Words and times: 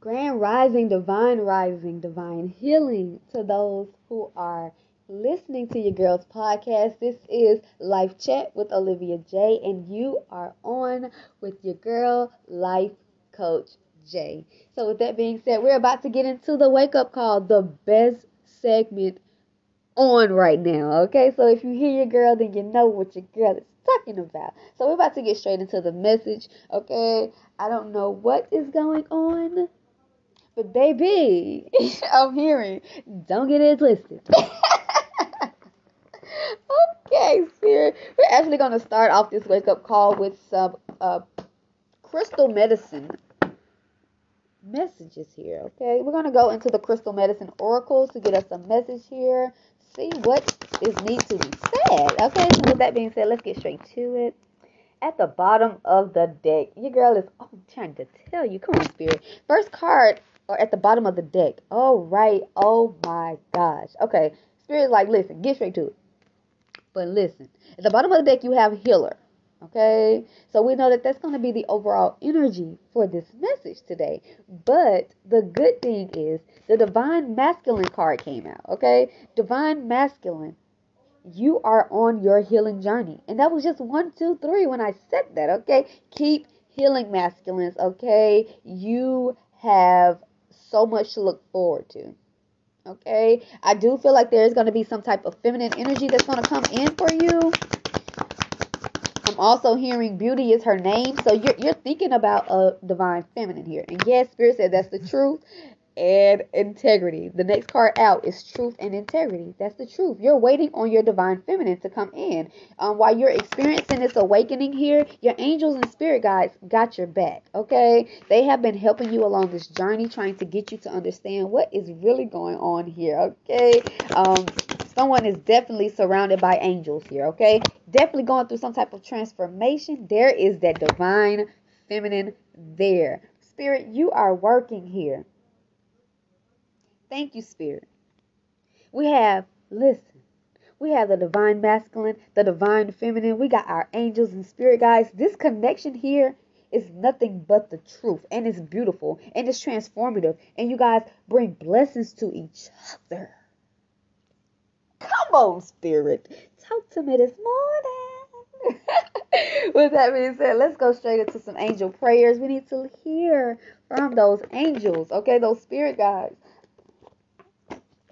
Grand 0.00 0.40
rising, 0.40 0.88
divine 0.88 1.40
rising, 1.40 2.00
divine 2.00 2.48
healing 2.48 3.20
to 3.34 3.42
those 3.42 3.86
who 4.08 4.32
are 4.34 4.72
listening 5.08 5.68
to 5.68 5.78
your 5.78 5.92
girls 5.92 6.24
podcast. 6.34 6.98
This 7.00 7.18
is 7.28 7.60
Life 7.78 8.18
Chat 8.18 8.56
with 8.56 8.72
Olivia 8.72 9.18
J, 9.18 9.60
and 9.62 9.94
you 9.94 10.20
are 10.30 10.54
on 10.62 11.10
with 11.42 11.62
your 11.62 11.74
girl, 11.74 12.32
Life 12.48 12.92
Coach 13.32 13.72
J. 14.10 14.46
So, 14.74 14.86
with 14.86 15.00
that 15.00 15.18
being 15.18 15.42
said, 15.44 15.62
we're 15.62 15.76
about 15.76 16.00
to 16.04 16.08
get 16.08 16.24
into 16.24 16.56
the 16.56 16.70
wake 16.70 16.94
up 16.94 17.12
call, 17.12 17.42
the 17.42 17.60
best 17.60 18.24
segment 18.46 19.18
on 19.96 20.32
right 20.32 20.60
now. 20.60 21.02
Okay, 21.02 21.30
so 21.36 21.46
if 21.46 21.62
you 21.62 21.72
hear 21.74 21.90
your 21.90 22.06
girl, 22.06 22.36
then 22.36 22.54
you 22.54 22.62
know 22.62 22.86
what 22.86 23.14
your 23.14 23.26
girl 23.34 23.58
is 23.58 23.64
talking 23.84 24.18
about. 24.18 24.54
So, 24.78 24.86
we're 24.86 24.94
about 24.94 25.14
to 25.16 25.22
get 25.22 25.36
straight 25.36 25.60
into 25.60 25.82
the 25.82 25.92
message. 25.92 26.48
Okay, 26.72 27.30
I 27.58 27.68
don't 27.68 27.92
know 27.92 28.08
what 28.08 28.48
is 28.50 28.70
going 28.70 29.04
on 29.10 29.68
but 30.60 30.74
baby, 30.74 31.70
I'm 32.12 32.34
hearing, 32.34 32.82
don't 33.26 33.48
get 33.48 33.62
it 33.62 33.78
twisted. 33.78 34.20
okay, 37.06 37.46
Spirit. 37.56 37.96
We're 38.18 38.38
actually 38.38 38.58
going 38.58 38.72
to 38.72 38.80
start 38.80 39.10
off 39.10 39.30
this 39.30 39.46
wake 39.46 39.68
up 39.68 39.84
call 39.84 40.14
with 40.16 40.38
some 40.50 40.76
uh, 41.00 41.20
crystal 42.02 42.48
medicine 42.48 43.10
messages 44.62 45.28
here. 45.34 45.62
Okay, 45.64 46.00
we're 46.02 46.12
going 46.12 46.26
to 46.26 46.30
go 46.30 46.50
into 46.50 46.68
the 46.68 46.78
crystal 46.78 47.14
medicine 47.14 47.50
oracle 47.58 48.06
to 48.08 48.20
get 48.20 48.34
us 48.34 48.44
a 48.50 48.58
message 48.58 49.04
here. 49.08 49.54
See 49.96 50.10
what 50.24 50.44
is 50.82 50.94
need 51.02 51.20
to 51.20 51.38
be 51.38 51.48
said. 51.88 52.20
Okay, 52.20 52.48
so 52.52 52.60
with 52.66 52.78
that 52.78 52.94
being 52.94 53.12
said, 53.12 53.28
let's 53.28 53.40
get 53.40 53.56
straight 53.56 53.82
to 53.94 54.26
it 54.26 54.36
at 55.00 55.16
the 55.16 55.26
bottom 55.26 55.78
of 55.86 56.12
the 56.12 56.36
deck. 56.44 56.68
Your 56.76 56.90
girl 56.90 57.16
is 57.16 57.24
oh, 57.40 57.48
I'm 57.50 57.62
trying 57.72 57.94
to 57.94 58.06
tell 58.30 58.44
you. 58.44 58.60
Come 58.60 58.74
on, 58.74 58.84
spirit. 58.90 59.24
First 59.48 59.72
card 59.72 60.20
or 60.50 60.60
at 60.60 60.72
the 60.72 60.76
bottom 60.76 61.06
of 61.06 61.14
the 61.14 61.22
deck. 61.22 61.60
Oh, 61.70 62.00
right. 62.00 62.42
Oh, 62.56 62.96
my 63.06 63.36
gosh. 63.54 63.90
Okay. 64.00 64.32
Spirit 64.64 64.90
like, 64.90 65.08
listen, 65.08 65.40
get 65.42 65.56
straight 65.56 65.74
to 65.76 65.86
it. 65.86 65.96
But 66.92 67.06
listen, 67.06 67.48
at 67.78 67.84
the 67.84 67.90
bottom 67.90 68.10
of 68.10 68.18
the 68.18 68.28
deck, 68.28 68.42
you 68.42 68.50
have 68.52 68.82
healer. 68.84 69.16
Okay. 69.62 70.26
So 70.52 70.60
we 70.62 70.74
know 70.74 70.90
that 70.90 71.04
that's 71.04 71.18
going 71.18 71.34
to 71.34 71.40
be 71.40 71.52
the 71.52 71.66
overall 71.68 72.16
energy 72.20 72.78
for 72.92 73.06
this 73.06 73.26
message 73.38 73.78
today. 73.86 74.22
But 74.64 75.14
the 75.24 75.42
good 75.42 75.80
thing 75.80 76.10
is 76.14 76.40
the 76.68 76.76
divine 76.76 77.36
masculine 77.36 77.84
card 77.84 78.24
came 78.24 78.46
out. 78.46 78.60
Okay. 78.68 79.12
Divine 79.36 79.86
masculine 79.86 80.56
you 81.32 81.60
are 81.62 81.86
on 81.90 82.22
your 82.22 82.40
healing 82.40 82.80
journey. 82.82 83.20
And 83.28 83.38
that 83.38 83.52
was 83.52 83.62
just 83.62 83.80
one, 83.80 84.10
two, 84.18 84.38
three 84.40 84.66
when 84.66 84.80
I 84.80 84.94
said 85.10 85.24
that, 85.34 85.50
okay? 85.50 85.86
Keep 86.10 86.46
healing 86.70 87.12
masculines, 87.12 87.76
okay? 87.78 88.56
You 88.64 89.36
have 89.60 90.18
so 90.70 90.86
much 90.86 91.14
to 91.14 91.20
look 91.22 91.42
forward 91.52 91.88
to. 91.90 92.14
Okay, 92.86 93.46
I 93.62 93.74
do 93.74 93.98
feel 93.98 94.14
like 94.14 94.30
there 94.30 94.44
is 94.44 94.54
going 94.54 94.66
to 94.66 94.72
be 94.72 94.84
some 94.84 95.02
type 95.02 95.26
of 95.26 95.36
feminine 95.42 95.74
energy 95.74 96.08
that's 96.08 96.26
going 96.26 96.38
to 96.42 96.48
come 96.48 96.64
in 96.72 96.96
for 96.96 97.12
you. 97.12 97.52
I'm 99.26 99.38
also 99.38 99.76
hearing 99.76 100.18
beauty 100.18 100.52
is 100.52 100.64
her 100.64 100.78
name. 100.78 101.16
So 101.18 101.32
you're, 101.32 101.54
you're 101.58 101.74
thinking 101.74 102.12
about 102.12 102.50
a 102.50 102.78
divine 102.86 103.24
feminine 103.34 103.66
here. 103.66 103.84
And 103.88 104.06
yes, 104.06 104.30
Spirit 104.32 104.56
said 104.56 104.72
that's 104.72 104.88
the 104.88 104.98
truth 104.98 105.42
and 106.00 106.44
integrity. 106.54 107.28
The 107.28 107.44
next 107.44 107.70
card 107.70 107.98
out 107.98 108.26
is 108.26 108.42
truth 108.42 108.74
and 108.78 108.94
integrity. 108.94 109.54
That's 109.58 109.74
the 109.74 109.86
truth. 109.86 110.16
You're 110.18 110.38
waiting 110.38 110.70
on 110.72 110.90
your 110.90 111.02
divine 111.02 111.42
feminine 111.42 111.78
to 111.80 111.90
come 111.90 112.10
in. 112.14 112.50
Um, 112.78 112.96
while 112.96 113.16
you're 113.16 113.28
experiencing 113.28 114.00
this 114.00 114.16
awakening 114.16 114.72
here, 114.72 115.06
your 115.20 115.34
angels 115.36 115.74
and 115.74 115.92
spirit 115.92 116.22
guides 116.22 116.56
got 116.66 116.96
your 116.96 117.06
back. 117.06 117.44
Okay, 117.54 118.08
they 118.30 118.44
have 118.44 118.62
been 118.62 118.78
helping 118.78 119.12
you 119.12 119.26
along 119.26 119.50
this 119.50 119.66
journey, 119.66 120.08
trying 120.08 120.36
to 120.36 120.46
get 120.46 120.72
you 120.72 120.78
to 120.78 120.90
understand 120.90 121.50
what 121.50 121.68
is 121.70 121.90
really 122.02 122.24
going 122.24 122.56
on 122.56 122.86
here. 122.86 123.34
Okay, 123.44 123.82
um, 124.14 124.46
someone 124.94 125.26
is 125.26 125.36
definitely 125.40 125.90
surrounded 125.90 126.40
by 126.40 126.56
angels 126.62 127.04
here. 127.10 127.26
Okay, 127.26 127.60
definitely 127.90 128.22
going 128.22 128.46
through 128.46 128.56
some 128.56 128.72
type 128.72 128.94
of 128.94 129.02
transformation. 129.02 130.06
There 130.08 130.30
is 130.30 130.60
that 130.60 130.80
divine 130.80 131.44
feminine 131.90 132.32
there. 132.56 133.20
Spirit, 133.40 133.88
you 133.88 134.10
are 134.12 134.34
working 134.34 134.86
here. 134.86 135.26
Thank 137.10 137.34
you, 137.34 137.42
Spirit. 137.42 137.88
We 138.92 139.06
have, 139.06 139.44
listen, 139.70 140.22
we 140.78 140.90
have 140.92 141.08
the 141.08 141.16
divine 141.16 141.60
masculine, 141.60 142.16
the 142.34 142.44
divine 142.44 142.92
feminine. 142.92 143.38
We 143.38 143.48
got 143.48 143.68
our 143.68 143.88
angels 143.92 144.32
and 144.32 144.46
spirit 144.46 144.80
guides. 144.80 145.10
This 145.12 145.36
connection 145.36 145.94
here 145.94 146.36
is 146.70 146.88
nothing 146.90 147.44
but 147.46 147.68
the 147.70 147.78
truth, 148.00 148.24
and 148.30 148.46
it's 148.46 148.60
beautiful, 148.60 149.18
and 149.34 149.48
it's 149.48 149.62
transformative. 149.62 150.38
And 150.56 150.70
you 150.70 150.76
guys 150.76 151.02
bring 151.28 151.52
blessings 151.54 152.12
to 152.14 152.32
each 152.32 152.68
other. 153.10 153.30
Come 155.00 155.34
on, 155.34 155.60
Spirit. 155.62 156.28
Talk 156.62 156.88
to 156.90 157.02
me 157.02 157.16
this 157.16 157.32
morning. 157.42 158.80
With 159.74 159.92
that 159.92 160.12
being 160.14 160.36
said, 160.36 160.56
let's 160.58 160.76
go 160.76 160.92
straight 160.92 161.20
into 161.20 161.40
some 161.40 161.56
angel 161.56 161.90
prayers. 161.90 162.38
We 162.38 162.48
need 162.48 162.68
to 162.68 162.88
hear 163.02 163.58
from 163.88 164.14
those 164.14 164.42
angels, 164.52 165.10
okay? 165.10 165.38
Those 165.38 165.62
spirit 165.62 165.96
guides 165.96 166.36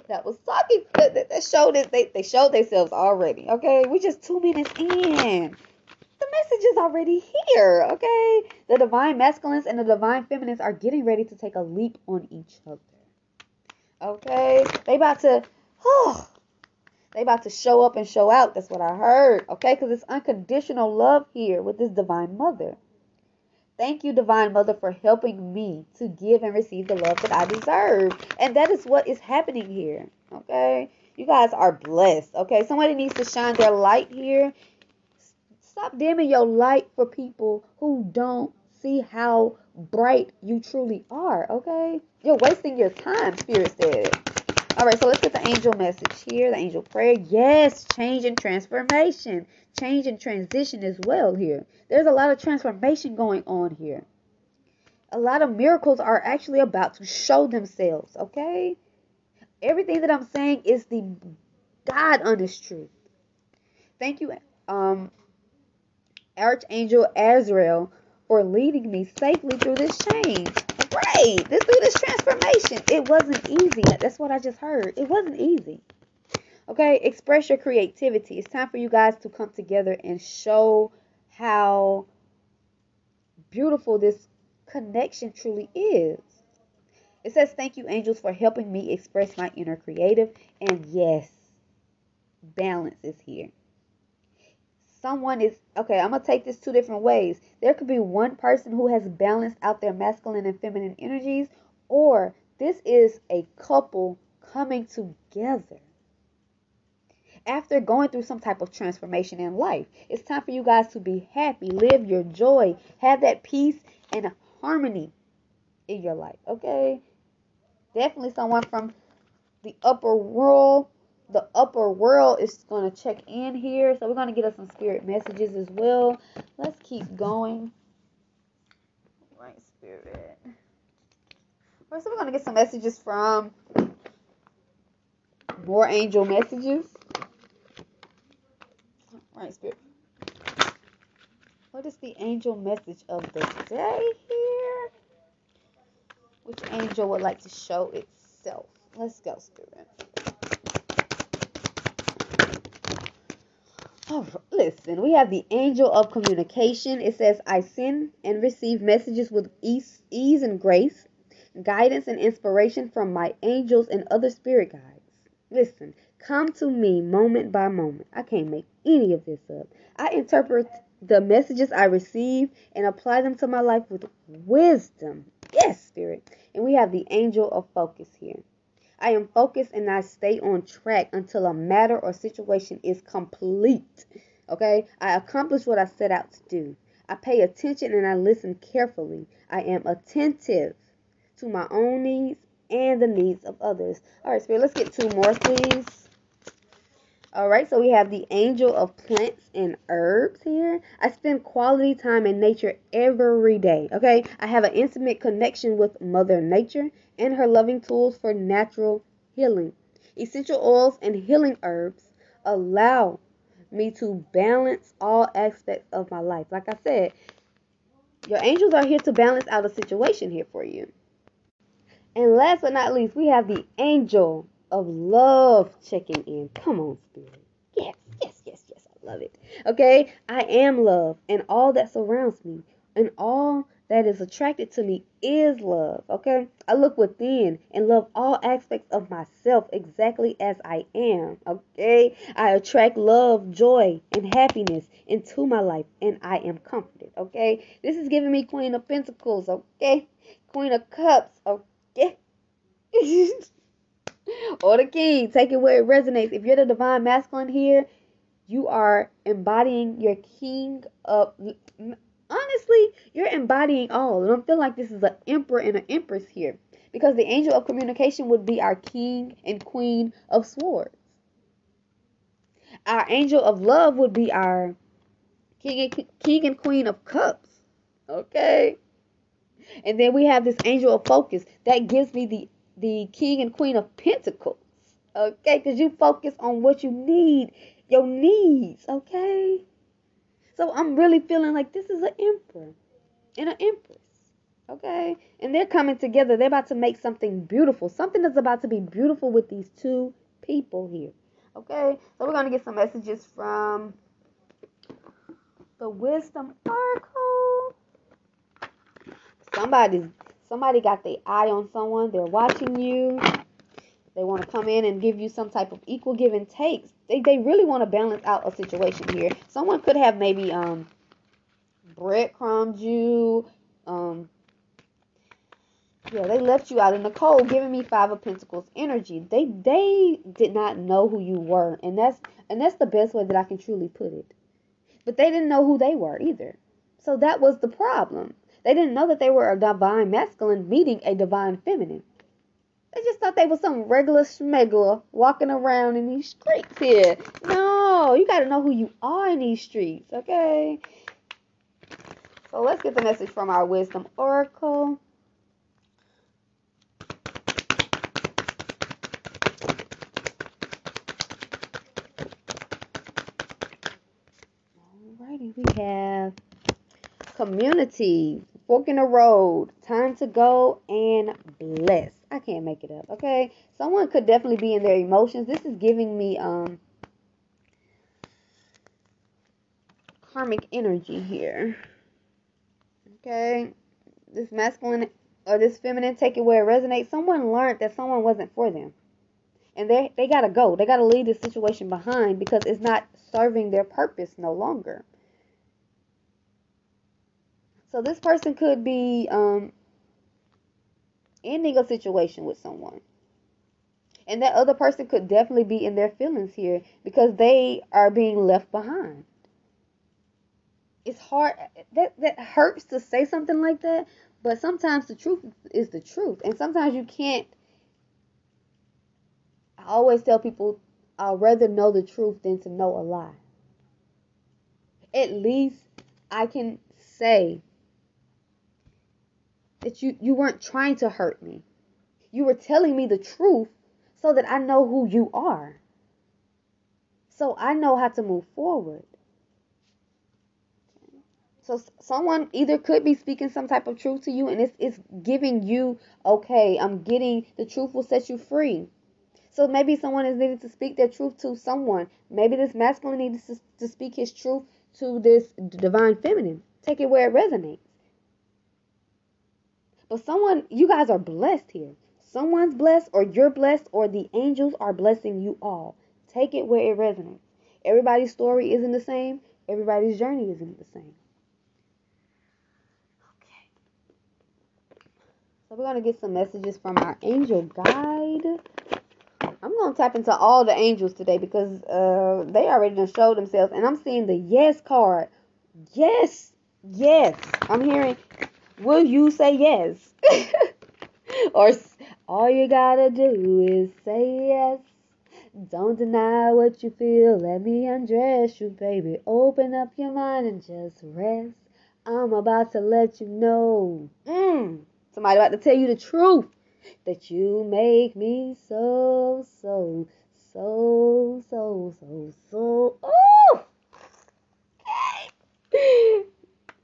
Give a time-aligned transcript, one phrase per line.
[0.08, 3.84] that was talking that, that showed it they, they showed themselves already okay?
[3.88, 5.56] We just two minutes in.
[6.20, 8.42] The message is already here okay?
[8.68, 12.26] The divine masculines and the divine feminines are getting ready to take a leap on
[12.30, 12.80] each other
[14.02, 14.64] okay?
[14.84, 15.42] They about to
[15.84, 16.28] oh
[17.14, 18.54] they about to show up and show out.
[18.54, 19.74] That's what i heard okay?
[19.74, 22.76] Because it's unconditional love here with this divine mother
[23.78, 27.44] Thank you, Divine Mother, for helping me to give and receive the love that I
[27.44, 28.12] deserve.
[28.40, 30.08] And that is what is happening here.
[30.32, 30.90] Okay?
[31.14, 32.34] You guys are blessed.
[32.34, 32.66] Okay?
[32.66, 34.52] Somebody needs to shine their light here.
[35.60, 38.52] Stop dimming your light for people who don't
[38.82, 41.46] see how bright you truly are.
[41.48, 42.00] Okay?
[42.22, 44.10] You're wasting your time, Spirit said.
[44.76, 47.14] All right, so let's get the angel message here, the angel prayer.
[47.28, 49.46] Yes, change and transformation
[49.78, 51.64] change and transition as well here.
[51.88, 54.04] There's a lot of transformation going on here.
[55.10, 58.76] A lot of miracles are actually about to show themselves, okay?
[59.62, 61.02] Everything that I'm saying is the
[61.84, 62.90] God honest truth.
[63.98, 64.32] Thank you,
[64.68, 65.10] um,
[66.36, 67.90] Archangel Azrael,
[68.28, 70.50] for leading me safely through this change.
[70.90, 72.82] Great, this through this transformation.
[72.90, 73.82] It wasn't easy.
[73.98, 74.92] That's what I just heard.
[74.96, 75.80] It wasn't easy.
[76.68, 78.38] Okay, express your creativity.
[78.38, 80.92] It's time for you guys to come together and show
[81.30, 82.04] how
[83.48, 84.28] beautiful this
[84.66, 86.20] connection truly is.
[87.24, 90.36] It says, Thank you, angels, for helping me express my inner creative.
[90.60, 91.30] And yes,
[92.42, 93.48] balance is here.
[95.00, 97.40] Someone is, okay, I'm going to take this two different ways.
[97.62, 101.48] There could be one person who has balanced out their masculine and feminine energies,
[101.88, 104.18] or this is a couple
[104.52, 105.78] coming together
[107.48, 109.86] after going through some type of transformation in life.
[110.08, 113.76] It's time for you guys to be happy, live your joy, have that peace
[114.12, 114.30] and
[114.60, 115.10] harmony
[115.88, 116.36] in your life.
[116.46, 117.00] Okay?
[117.94, 118.92] Definitely someone from
[119.64, 120.88] the upper world.
[121.30, 123.96] The upper world is going to check in here.
[123.98, 126.20] So we're going to get us some spirit messages as well.
[126.56, 127.72] Let's keep going.
[129.38, 130.38] Right, spirit.
[131.90, 133.50] First, we're going to get some messages from
[135.66, 136.86] more angel messages.
[139.38, 139.78] Right, Spirit.
[141.70, 144.90] What is the angel message of the day here?
[146.42, 148.66] Which angel would like to show itself?
[148.96, 149.86] Let's go, Spirit.
[154.10, 157.00] Oh, listen, we have the angel of communication.
[157.00, 161.06] It says, I send and receive messages with ease, ease and grace,
[161.62, 165.12] guidance and inspiration from my angels and other spirit guides.
[165.50, 168.06] Listen, come to me moment by moment.
[168.12, 169.68] I can't make any of this up.
[169.96, 170.66] I interpret
[171.00, 175.26] the messages I receive and apply them to my life with wisdom.
[175.52, 176.30] Yes, Spirit.
[176.54, 178.40] And we have the angel of focus here.
[178.98, 184.06] I am focused and I stay on track until a matter or situation is complete.
[184.48, 184.86] Okay?
[185.00, 186.76] I accomplish what I set out to do.
[187.08, 189.26] I pay attention and I listen carefully.
[189.48, 190.74] I am attentive
[191.38, 192.40] to my own needs
[192.70, 194.00] and the needs of others.
[194.24, 196.07] All right, Spirit, let's get two more, please.
[197.34, 200.80] All right, so we have the angel of plants and herbs here.
[200.98, 203.90] I spend quality time in nature every day.
[203.92, 209.04] Okay, I have an intimate connection with Mother Nature and her loving tools for natural
[209.36, 209.74] healing.
[210.16, 212.10] Essential oils and healing herbs
[212.46, 213.20] allow
[213.70, 216.46] me to balance all aspects of my life.
[216.50, 217.12] Like I said,
[218.26, 220.90] your angels are here to balance out a situation here for you.
[222.16, 226.50] And last but not least, we have the angel of love checking in.
[226.54, 227.42] Come on, Spirit.
[227.76, 228.82] Yes, yes, yes, yes.
[228.86, 229.36] I love it.
[229.66, 230.12] Okay?
[230.28, 232.62] I am love, and all that surrounds me,
[232.96, 236.04] and all that is attracted to me is love.
[236.10, 236.48] Okay?
[236.66, 241.38] I look within and love all aspects of myself exactly as I am.
[241.46, 242.16] Okay?
[242.36, 247.12] I attract love, joy, and happiness into my life, and I am comforted.
[247.16, 247.66] Okay?
[247.82, 249.48] This is giving me Queen of Pentacles.
[249.48, 250.08] Okay?
[250.48, 251.40] Queen of Cups.
[251.46, 252.18] Okay?
[254.62, 255.30] or the king.
[255.30, 256.32] Take it where it resonates.
[256.32, 257.86] If you're the divine masculine here,
[258.46, 261.34] you are embodying your king of.
[262.30, 264.30] Honestly, you're embodying all.
[264.30, 266.58] I feel like this is an emperor and an empress here.
[266.92, 270.96] Because the angel of communication would be our king and queen of swords.
[272.86, 274.74] Our angel of love would be our
[275.62, 277.60] king and, king and queen of cups.
[278.08, 278.76] Okay?
[279.84, 282.48] And then we have this angel of focus that gives me the
[282.80, 284.58] the king and queen of pentacles.
[285.16, 287.52] Okay, because you focus on what you need,
[287.88, 288.84] your needs.
[288.88, 289.64] Okay.
[290.56, 292.72] So I'm really feeling like this is an emperor
[293.36, 293.98] and an empress.
[294.68, 295.16] Okay.
[295.40, 296.36] And they're coming together.
[296.36, 297.88] They're about to make something beautiful.
[297.88, 301.10] Something that's about to be beautiful with these two people here.
[301.56, 301.98] Okay.
[302.18, 303.94] So we're to get some messages from
[305.78, 307.74] the wisdom oracle.
[309.54, 310.06] Somebody's
[310.48, 312.10] Somebody got their eye on someone.
[312.10, 313.20] They're watching you.
[314.14, 316.90] They want to come in and give you some type of equal give and takes.
[317.08, 319.30] They, they really want to balance out a situation here.
[319.48, 320.88] Someone could have maybe um
[321.96, 323.46] breadcrumbed you.
[323.86, 324.28] Um,
[326.12, 329.24] yeah, they left you out in the cold, giving me five of pentacles energy.
[329.30, 332.18] They they did not know who you were, and that's
[332.48, 334.32] and that's the best way that I can truly put it.
[335.04, 336.56] But they didn't know who they were either.
[336.98, 338.34] So that was the problem.
[338.68, 342.02] They didn't know that they were a divine masculine meeting a divine feminine.
[342.94, 347.16] They just thought they was some regular schmegler walking around in these streets here.
[347.46, 350.80] No, you got to know who you are in these streets, okay?
[352.50, 355.00] So let's get the message from our wisdom oracle.
[365.18, 366.34] Alrighty, we have
[367.34, 372.12] community fork in the road, time to go and bless.
[372.30, 373.50] I can't make it up, okay?
[373.76, 375.48] Someone could definitely be in their emotions.
[375.48, 376.78] This is giving me um
[380.32, 381.76] karmic energy here.
[383.26, 383.72] Okay?
[384.32, 385.08] This masculine
[385.46, 387.10] or this feminine, take it where it resonates.
[387.10, 388.92] Someone learned that someone wasn't for them.
[389.74, 390.76] And they they gotta go.
[390.76, 395.04] They gotta leave this situation behind because it's not serving their purpose no longer.
[397.90, 399.72] So this person could be um,
[401.42, 403.00] ending a situation with someone.
[404.26, 408.36] And that other person could definitely be in their feelings here because they are being
[408.46, 409.24] left behind.
[411.06, 411.54] It's hard
[411.94, 414.06] that that hurts to say something like that,
[414.42, 416.42] but sometimes the truth is the truth.
[416.44, 417.46] And sometimes you can't
[419.78, 420.78] I always tell people
[421.18, 423.34] I'd rather know the truth than to know a lie.
[425.14, 425.82] At least
[426.30, 427.62] I can say
[429.80, 431.62] that you you weren't trying to hurt me.
[432.30, 433.68] You were telling me the truth
[434.20, 435.80] so that I know who you are.
[437.28, 439.04] So I know how to move forward.
[441.62, 444.98] So someone either could be speaking some type of truth to you and it's, it's
[445.22, 448.88] giving you, okay, I'm getting the truth will set you free.
[449.50, 452.08] So maybe someone is needing to speak their truth to someone.
[452.30, 454.62] Maybe this masculine needs to, to speak his truth
[455.00, 456.62] to this divine feminine.
[456.82, 457.87] Take it where it resonates.
[460.08, 461.92] But someone, you guys are blessed here.
[462.20, 465.96] Someone's blessed, or you're blessed, or the angels are blessing you all.
[466.32, 467.40] Take it where it resonates.
[467.84, 471.14] Everybody's story isn't the same, everybody's journey isn't the same.
[473.36, 473.68] Okay.
[475.68, 478.60] So we're going to get some messages from our angel guide.
[479.62, 483.72] I'm to tap into all the angels today because uh, they already done showed themselves.
[483.72, 485.28] And I'm seeing the yes card.
[485.92, 486.52] Yes.
[486.82, 487.34] Yes.
[487.68, 488.16] I'm hearing,
[488.80, 490.14] will you say yes?
[491.54, 491.72] or
[492.26, 494.80] all you got to do is say yes.
[495.70, 497.38] Don't deny what you feel.
[497.38, 499.18] Let me undress you, baby.
[499.26, 501.56] Open up your mind and just rest.
[502.06, 504.10] I'm about to let you know.
[504.26, 504.80] Mmm.
[505.12, 506.46] Somebody about to tell you the truth.
[507.04, 510.08] That you make me so, so,
[510.52, 512.96] so, so, so, so.
[513.02, 513.64] Oh!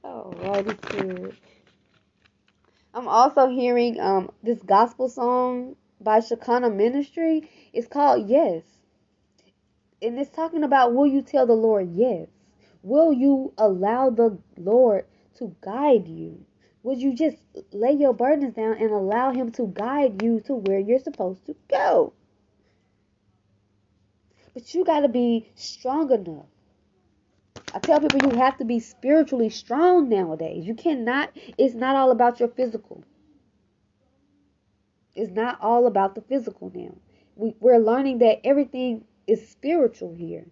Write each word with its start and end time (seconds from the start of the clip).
Alrighty, 0.03 0.81
good. 0.81 1.37
I'm 2.95 3.09
also 3.09 3.49
hearing 3.49 3.99
um 3.99 4.31
this 4.41 4.59
gospel 4.63 5.09
song 5.09 5.75
by 5.99 6.21
Shekinah 6.21 6.69
Ministry. 6.69 7.49
It's 7.73 7.87
called 7.87 8.29
Yes. 8.29 8.63
And 10.01 10.17
it's 10.17 10.29
talking 10.29 10.63
about 10.63 10.93
will 10.93 11.05
you 11.05 11.21
tell 11.21 11.45
the 11.45 11.53
Lord 11.53 11.91
yes? 11.93 12.29
Will 12.83 13.11
you 13.11 13.51
allow 13.57 14.11
the 14.11 14.37
Lord 14.55 15.05
to 15.39 15.53
guide 15.59 16.07
you? 16.07 16.45
Would 16.83 17.01
you 17.01 17.13
just 17.13 17.35
lay 17.73 17.91
your 17.91 18.13
burdens 18.13 18.55
down 18.55 18.77
and 18.77 18.91
allow 18.91 19.33
Him 19.33 19.51
to 19.53 19.67
guide 19.67 20.21
you 20.21 20.39
to 20.41 20.55
where 20.55 20.79
you're 20.79 20.99
supposed 20.99 21.45
to 21.47 21.55
go? 21.67 22.13
But 24.53 24.73
you 24.73 24.85
got 24.85 25.01
to 25.01 25.09
be 25.09 25.49
strong 25.55 26.13
enough. 26.13 26.45
I 27.73 27.79
tell 27.79 27.99
people 27.99 28.19
you 28.29 28.37
have 28.37 28.57
to 28.57 28.65
be 28.65 28.79
spiritually 28.79 29.49
strong 29.49 30.09
nowadays. 30.09 30.65
You 30.65 30.75
cannot, 30.75 31.31
it's 31.57 31.75
not 31.75 31.95
all 31.95 32.11
about 32.11 32.39
your 32.39 32.49
physical. 32.49 33.03
It's 35.13 35.31
not 35.31 35.59
all 35.61 35.87
about 35.87 36.15
the 36.15 36.21
physical 36.21 36.71
now. 36.73 36.95
We, 37.35 37.55
we're 37.59 37.79
learning 37.79 38.19
that 38.19 38.39
everything 38.45 39.05
is 39.27 39.47
spiritual 39.49 40.13
here. 40.13 40.45